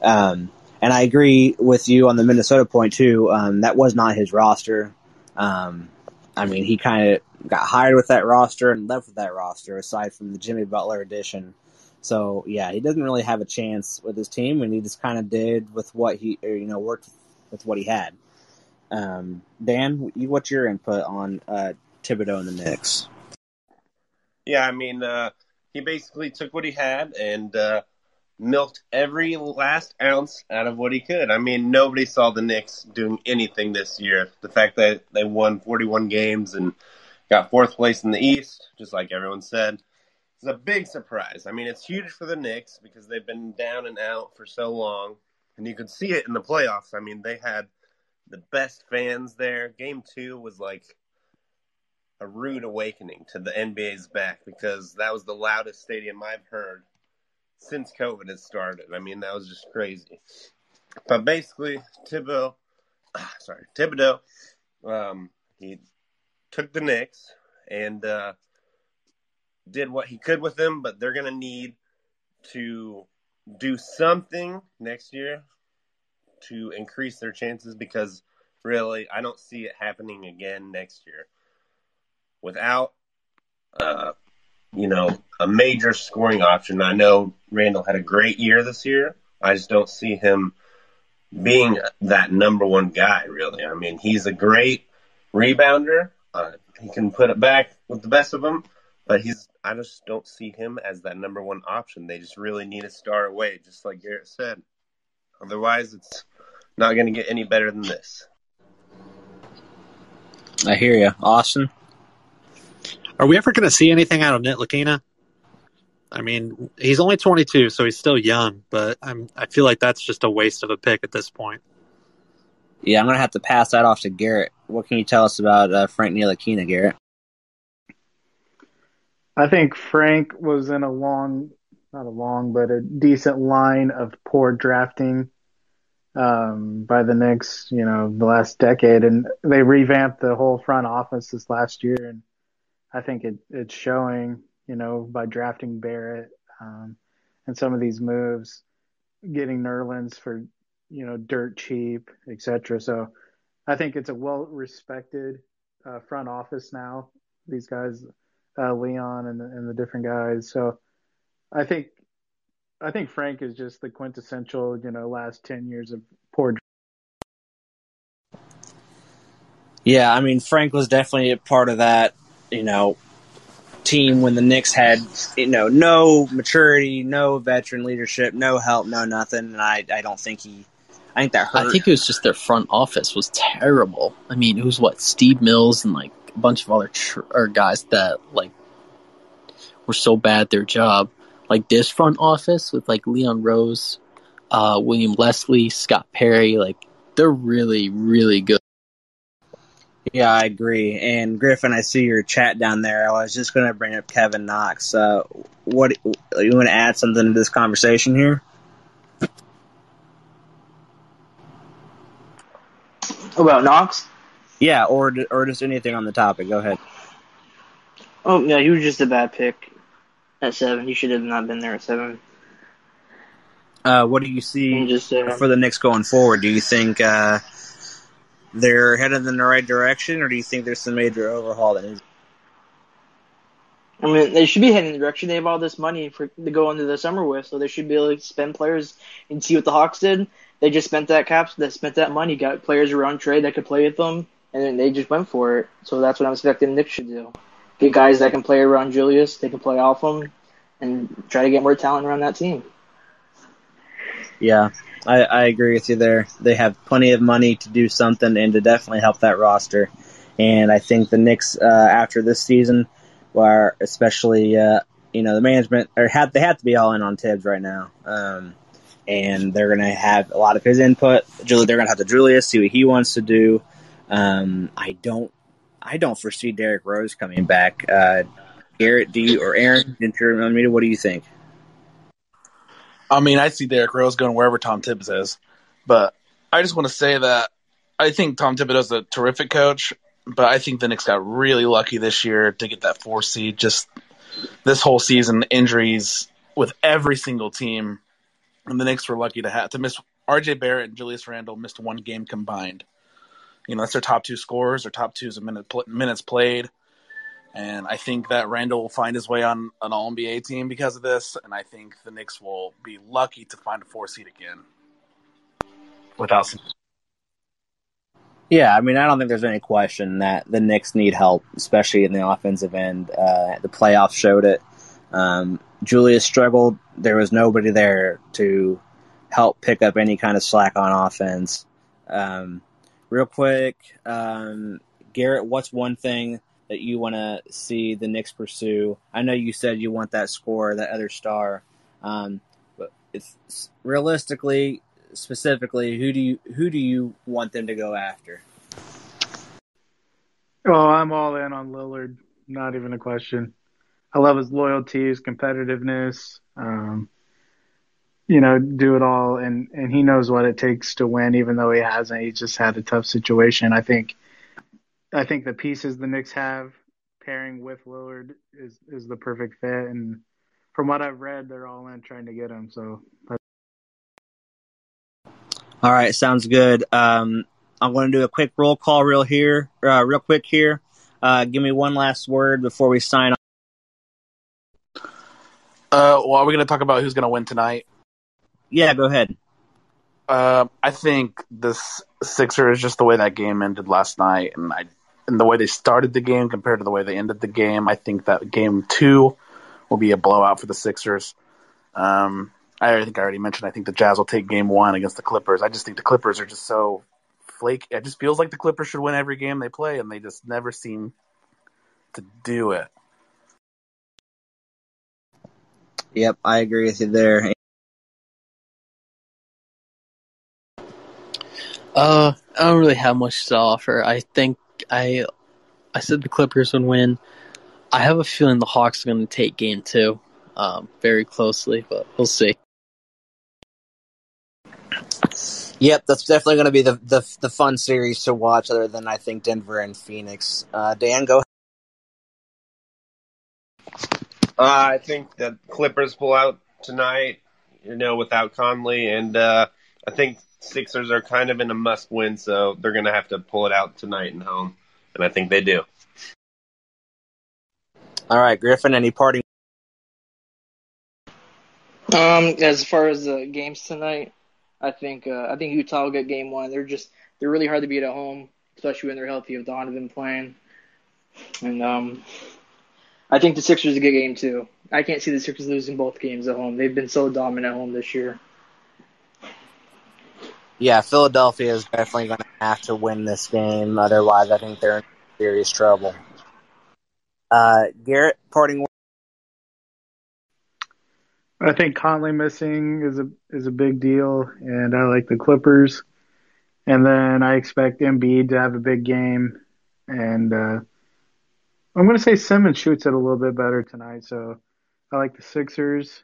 [0.01, 0.51] Um,
[0.81, 3.31] and I agree with you on the Minnesota point too.
[3.31, 4.93] Um, that was not his roster.
[5.35, 5.89] Um,
[6.37, 9.77] I mean, he kind of got hired with that roster and left with that roster,
[9.77, 11.53] aside from the Jimmy Butler addition.
[12.05, 15.17] So yeah, he doesn't really have a chance with his team, and he just kind
[15.17, 17.09] of did with what he, or, you know, worked
[17.49, 18.13] with what he had.
[18.91, 23.09] Um, Dan, what's your input on uh, Thibodeau and the Knicks?
[24.45, 25.31] Yeah, I mean, uh,
[25.73, 27.81] he basically took what he had and uh,
[28.37, 31.31] milked every last ounce out of what he could.
[31.31, 34.29] I mean, nobody saw the Knicks doing anything this year.
[34.41, 36.73] The fact that they won 41 games and
[37.31, 39.79] got fourth place in the East, just like everyone said,
[40.45, 41.45] is a big surprise.
[41.47, 44.71] I mean, it's huge for the Knicks because they've been down and out for so
[44.71, 45.15] long,
[45.57, 46.93] and you could see it in the playoffs.
[46.93, 47.67] I mean, they had
[48.29, 49.69] the best fans there.
[49.69, 50.83] Game two was like
[52.19, 56.83] a rude awakening to the NBA's back because that was the loudest stadium I've heard
[57.59, 58.85] since COVID has started.
[58.93, 60.19] I mean, that was just crazy.
[61.07, 62.53] But basically, Thibodeau,
[63.39, 64.19] sorry, Thibodeau,
[64.85, 65.79] um, he
[66.51, 67.33] took the Knicks
[67.67, 68.33] and uh,
[69.69, 71.75] did what he could with them, but they're going to need
[72.51, 73.05] to
[73.59, 75.43] do something next year
[76.47, 78.21] to increase their chances because
[78.63, 81.27] really, I don't see it happening again next year
[82.41, 82.93] without.
[83.79, 84.13] Uh,
[84.73, 86.81] you know, a major scoring option.
[86.81, 89.15] I know Randle had a great year this year.
[89.41, 90.53] I just don't see him
[91.41, 93.63] being that number one guy, really.
[93.63, 94.87] I mean, he's a great
[95.33, 96.11] rebounder.
[96.33, 96.51] Uh,
[96.81, 98.63] he can put it back with the best of them,
[99.05, 102.05] but he's, I just don't see him as that number one option.
[102.05, 104.61] They just really need a star away, just like Garrett said.
[105.41, 106.23] Otherwise, it's
[106.77, 108.27] not going to get any better than this.
[110.67, 111.71] I hear you, Austin.
[113.19, 115.01] Are we ever going to see anything out of Ntilikina?
[116.11, 120.01] I mean, he's only 22, so he's still young, but I'm I feel like that's
[120.01, 121.61] just a waste of a pick at this point.
[122.83, 124.53] Yeah, I'm gonna have to pass that off to Garrett.
[124.67, 126.95] What can you tell us about uh, Frank Ntilikina, Garrett?
[129.37, 131.51] I think Frank was in a long,
[131.91, 135.29] not a long, but a decent line of poor drafting
[136.15, 139.03] um, by the Knicks, you know, the last decade.
[139.03, 141.97] And they revamped the whole front office this last year.
[141.99, 142.21] And
[142.93, 146.29] I think it, it's showing, you know, by drafting Barrett
[146.61, 146.95] um,
[147.45, 148.63] and some of these moves,
[149.21, 150.45] getting Nerlens for,
[150.89, 152.79] you know, dirt cheap, etc.
[152.79, 153.09] So
[153.67, 155.39] I think it's a well respected
[155.85, 157.09] uh, front office now.
[157.47, 158.05] These guys
[158.57, 160.49] uh, Leon and the, and the different guys.
[160.49, 160.79] So
[161.51, 161.87] I think
[162.81, 166.01] I think Frank is just the quintessential, you know, last ten years of
[166.33, 166.55] poor.
[169.83, 172.15] Yeah, I mean Frank was definitely a part of that,
[172.51, 172.97] you know,
[173.83, 174.99] team when the Knicks had,
[175.37, 180.19] you know, no maturity, no veteran leadership, no help, no nothing, and I I don't
[180.19, 180.65] think he.
[181.15, 181.67] I think that hurt.
[181.67, 184.13] I think it was just their front office was terrible.
[184.29, 187.47] I mean, it was what Steve Mills and like a bunch of other tr- or
[187.47, 188.51] guys that like
[189.85, 191.09] were so bad at their job.
[191.49, 193.99] Like this front office with like Leon Rose,
[194.49, 196.77] uh, William Wesley, Scott Perry, like
[197.15, 198.59] they're really really good.
[200.13, 200.99] Yeah, I agree.
[200.99, 203.09] And Griffin, I see your chat down there.
[203.09, 204.93] I was just going to bring up Kevin Knox.
[204.93, 205.23] Uh,
[205.65, 208.41] what you want to add something to this conversation here?
[213.35, 214.07] About Knox?
[214.59, 216.47] Yeah, or or just anything on the topic.
[216.49, 216.77] Go ahead.
[218.23, 219.71] Oh yeah, he was just a bad pick
[220.41, 220.87] at seven.
[220.87, 222.19] He should have not been there at seven.
[223.83, 226.41] Uh, what do you see just uh, for the Knicks going forward?
[226.41, 227.39] Do you think uh,
[228.53, 231.83] they're headed in the right direction, or do you think there's some major overhaul that
[231.83, 232.01] needs?
[234.01, 235.29] I mean, they should be heading in the direction.
[235.29, 237.87] They have all this money for to go into the summer with, so they should
[237.87, 238.95] be able to spend players
[239.29, 240.27] and see what the Hawks did.
[240.59, 243.65] They just spent that caps, they spent that money, got players around trade that could
[243.65, 244.25] play with them,
[244.55, 245.69] and then they just went for it.
[245.83, 247.33] So that's what I'm expecting Knicks should do.
[247.77, 250.31] Get guys that can play around Julius, they can play off him,
[250.79, 252.63] and try to get more talent around that team.
[254.39, 254.69] Yeah,
[255.05, 256.27] I, I agree with you there.
[256.39, 259.89] They have plenty of money to do something and to definitely help that roster.
[260.39, 262.87] And I think the Knicks, uh, after this season,
[263.33, 264.79] were especially, uh,
[265.13, 267.61] you know, the management, or have, they have to be all in on Thibs right
[267.61, 267.91] now.
[268.05, 268.53] Um,
[269.05, 271.27] and they're going to have a lot of his input.
[271.39, 273.61] They're going to have to Julius see what he wants to do.
[274.09, 275.31] Um, I don't,
[275.81, 277.85] I don't foresee Derrick Rose coming back.
[277.89, 278.23] Uh,
[278.77, 279.97] Garrett, do you or Aaron?
[280.01, 280.69] Unmuted?
[280.69, 281.23] What do you think?
[283.09, 285.37] I mean, I see Derrick Rose going wherever Tom Thibs is,
[285.85, 286.15] but
[286.51, 287.51] I just want to say that
[287.99, 289.93] I think Tom Thibodeau is a terrific coach,
[290.25, 293.57] but I think the Knicks got really lucky this year to get that four seed.
[293.57, 293.87] Just
[294.63, 297.99] this whole season, injuries with every single team,
[298.65, 299.97] and the Knicks were lucky to have to miss.
[300.27, 300.55] R.J.
[300.55, 302.83] Barrett and Julius Randle missed one game combined.
[303.67, 306.21] You know, that's their top two scorers, their top two is a minute pl- minutes
[306.21, 306.69] played.
[307.55, 310.97] And I think that Randle will find his way on an All NBA team because
[310.97, 314.27] of this, and I think the Knicks will be lucky to find a four seed
[314.27, 314.59] again.
[316.17, 316.53] Without
[318.49, 322.03] Yeah, I mean, I don't think there's any question that the Knicks need help, especially
[322.03, 323.09] in the offensive end.
[323.09, 324.61] Uh, the playoffs showed it.
[325.13, 326.77] Um, Julius struggled.
[326.97, 328.81] There was nobody there to
[329.29, 331.65] help pick up any kind of slack on offense.
[332.07, 332.61] Um,
[333.15, 334.81] real quick, um,
[335.13, 338.97] Garrett, what's one thing that you want to see the Knicks pursue?
[339.13, 341.63] I know you said you want that score, that other star,
[342.03, 342.41] um,
[342.77, 344.81] but it's realistically,
[345.13, 348.41] specifically, who do you who do you want them to go after?
[350.67, 352.17] Oh, I'm all in on Lillard.
[352.49, 353.53] Not even a question.
[354.13, 356.39] I love his loyalty, his competitiveness.
[356.57, 357.07] Um,
[358.27, 361.55] you know, do it all, and and he knows what it takes to win, even
[361.55, 362.21] though he hasn't.
[362.21, 363.73] He just had a tough situation.
[363.73, 364.15] I think,
[365.13, 366.73] I think the pieces the Knicks have
[367.23, 370.21] pairing with Lillard is is the perfect fit, and
[370.73, 372.69] from what I've read, they're all in trying to get him.
[372.71, 373.01] So
[375.83, 376.83] All right, sounds good.
[376.91, 377.45] Um,
[377.79, 380.81] I'm going to do a quick roll call, real here, uh, real quick here.
[381.21, 383.37] Uh, give me one last word before we sign off.
[385.91, 387.85] uh, well, are we going to talk about who's going to win tonight?
[388.69, 389.35] Yeah, go ahead.
[390.27, 391.79] Um, I think the
[392.23, 394.85] Sixer is just the way that game ended last night, and I
[395.27, 397.87] and the way they started the game compared to the way they ended the game.
[397.87, 399.37] I think that game two
[399.89, 401.35] will be a blowout for the Sixers.
[401.93, 402.51] Um,
[402.81, 403.67] I think I already mentioned.
[403.67, 405.61] I think the Jazz will take game one against the Clippers.
[405.61, 407.03] I just think the Clippers are just so
[407.59, 407.87] flake.
[407.89, 410.47] It just feels like the Clippers should win every game they play, and they just
[410.47, 411.13] never seem
[412.13, 412.87] to do it.
[416.13, 417.54] Yep, I agree with you there.
[421.95, 424.03] Uh, I don't really have much to offer.
[424.03, 424.57] I think
[424.91, 425.25] I,
[425.93, 427.17] I said the Clippers would win.
[427.91, 430.19] I have a feeling the Hawks are going to take Game Two,
[430.57, 432.57] um, very closely, but we'll see.
[435.79, 438.69] Yep, that's definitely going to be the, the the fun series to watch.
[438.69, 440.65] Other than I think Denver and Phoenix.
[440.73, 441.43] Uh, Dan, go.
[444.57, 447.39] Uh, I think the Clippers pull out tonight,
[447.83, 449.67] you know, without Conley, and uh,
[450.05, 453.39] I think Sixers are kind of in a must-win, so they're going to have to
[453.39, 454.75] pull it out tonight and home,
[455.13, 455.83] and I think they do.
[458.29, 458.93] All right, Griffin.
[458.93, 459.43] Any parting?
[462.13, 464.33] Um, as far as the games tonight,
[464.81, 466.69] I think uh, I think Utah will get game one.
[466.71, 467.09] They're just
[467.39, 470.55] they're really hard to beat at home, especially when they're healthy with Donovan playing.
[471.61, 472.23] And um,
[473.29, 474.67] I think the Sixers will get game two.
[474.91, 476.77] I can't see the Sixers losing both games at home.
[476.77, 478.39] They've been so dominant at home this year.
[480.77, 483.97] Yeah, Philadelphia is definitely going to have to win this game.
[483.97, 485.03] Otherwise, I think they're in
[485.37, 486.13] serious trouble.
[487.49, 488.85] Uh, Garrett, parting.
[491.61, 496.03] I think Conley missing is a is a big deal, and I like the Clippers.
[496.85, 499.59] And then I expect Embiid to have a big game,
[500.07, 500.79] and uh,
[501.95, 504.25] I'm going to say Simmons shoots it a little bit better tonight.
[504.25, 504.59] So
[505.11, 506.23] I like the Sixers.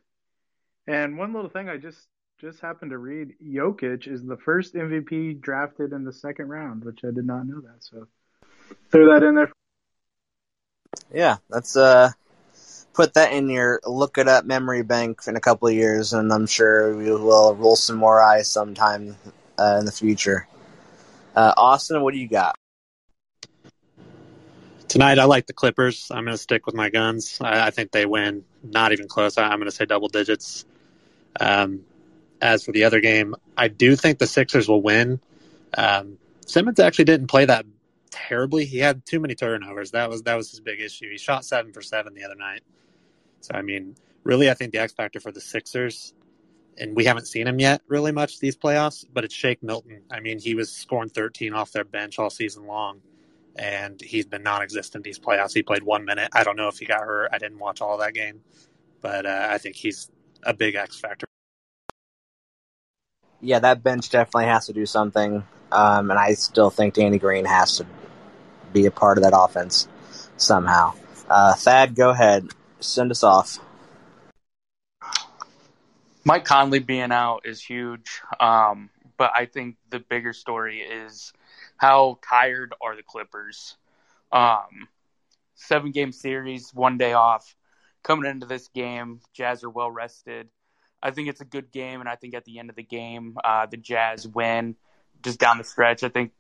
[0.85, 2.05] And one little thing I just
[2.41, 7.01] just happened to read: Jokic is the first MVP drafted in the second round, which
[7.03, 7.83] I did not know that.
[7.83, 8.07] So
[8.91, 9.51] throw that in there.
[11.13, 12.09] Yeah, let's uh
[12.93, 16.33] put that in your look it up memory bank in a couple of years, and
[16.33, 19.15] I'm sure we will roll some more eyes sometime
[19.59, 20.47] uh, in the future.
[21.35, 22.55] Uh, Austin, what do you got?
[24.87, 26.09] Tonight, I like the Clippers.
[26.11, 27.37] I'm going to stick with my guns.
[27.39, 28.43] I, I think they win.
[28.63, 29.37] Not even close.
[29.37, 30.65] I, I'm going to say double digits.
[31.39, 31.85] Um,
[32.41, 35.19] as for the other game, I do think the Sixers will win.
[35.77, 37.65] Um, Simmons actually didn't play that
[38.09, 38.65] terribly.
[38.65, 39.91] He had too many turnovers.
[39.91, 41.09] That was that was his big issue.
[41.09, 42.61] He shot seven for seven the other night.
[43.41, 46.13] So I mean, really, I think the X factor for the Sixers,
[46.77, 50.01] and we haven't seen him yet really much these playoffs, but it's Shake Milton.
[50.11, 53.01] I mean, he was scoring 13 off their bench all season long,
[53.55, 55.53] and he's been non-existent these playoffs.
[55.53, 56.29] He played one minute.
[56.33, 57.29] I don't know if he got hurt.
[57.31, 58.41] I didn't watch all that game,
[59.01, 60.11] but uh, I think he's
[60.43, 61.27] a big X factor.
[63.41, 67.45] Yeah, that bench definitely has to do something, um, and I still think Danny Green
[67.45, 67.85] has to
[68.71, 69.87] be a part of that offense
[70.37, 70.93] somehow.
[71.29, 73.57] Uh, Thad, go ahead, send us off.
[76.23, 81.33] Mike Conley being out is huge, um, but I think the bigger story is
[81.77, 83.75] how tired are the Clippers?
[84.31, 84.87] Um,
[85.55, 87.55] seven game series, one day off.
[88.03, 90.49] Coming into this game, Jazz are well rested.
[91.03, 93.37] I think it's a good game, and I think at the end of the game,
[93.43, 94.75] uh, the Jazz win
[95.23, 96.03] just down the stretch.
[96.03, 96.31] I think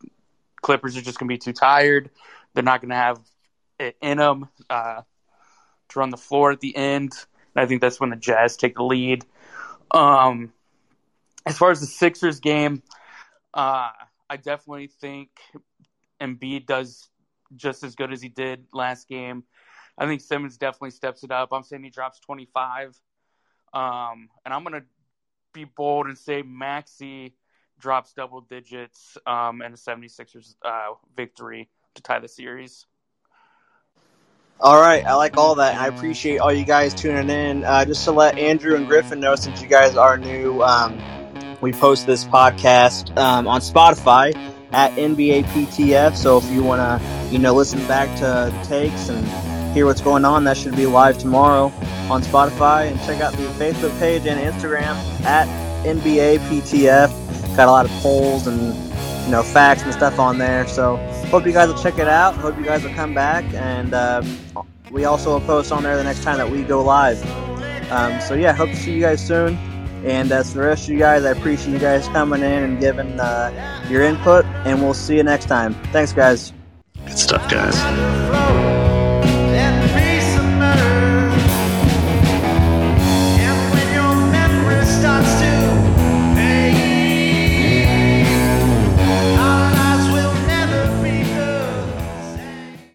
[0.61, 2.09] Clippers are just going to be too tired.
[2.53, 3.19] They're not going to have
[3.79, 5.01] it in them uh,
[5.89, 7.13] to run the floor at the end.
[7.55, 9.25] And I think that's when the Jazz take the lead.
[9.91, 10.53] Um,
[11.45, 12.83] as far as the Sixers game,
[13.53, 13.89] uh,
[14.29, 15.29] I definitely think
[16.21, 17.09] Embiid does
[17.55, 19.43] just as good as he did last game.
[19.97, 21.49] I think Simmons definitely steps it up.
[21.51, 22.97] I'm saying he drops 25.
[23.73, 24.85] Um, and I'm going to
[25.53, 27.35] be bold and say Maxey
[27.79, 32.85] drops double digits um, and a 76ers uh, victory to tie the series.
[34.59, 35.75] All right, I like all that.
[35.75, 37.63] I appreciate all you guys tuning in.
[37.63, 41.01] Uh, just to let Andrew and Griffin know, since you guys are new, um,
[41.61, 44.35] we post this podcast um, on Spotify
[44.71, 46.15] at NBA PTF.
[46.15, 50.25] So if you want to, you know, listen back to takes and hear what's going
[50.25, 51.65] on, that should be live tomorrow
[52.09, 52.91] on Spotify.
[52.91, 55.47] And check out the Facebook page and Instagram at
[55.85, 57.55] NBA PTF.
[57.55, 58.75] Got a lot of polls and
[59.25, 60.67] you know facts and stuff on there.
[60.67, 60.97] So
[61.29, 62.35] hope you guys will check it out.
[62.35, 64.37] Hope you guys will come back, and um,
[64.91, 67.21] we also will post on there the next time that we go live.
[67.91, 69.57] Um, so yeah, hope to see you guys soon.
[70.05, 72.79] And as for the rest of you guys, I appreciate you guys coming in and
[72.79, 74.45] giving uh, your input.
[74.65, 75.75] And we'll see you next time.
[75.91, 76.53] Thanks, guys.
[77.05, 78.80] Good stuff, guys.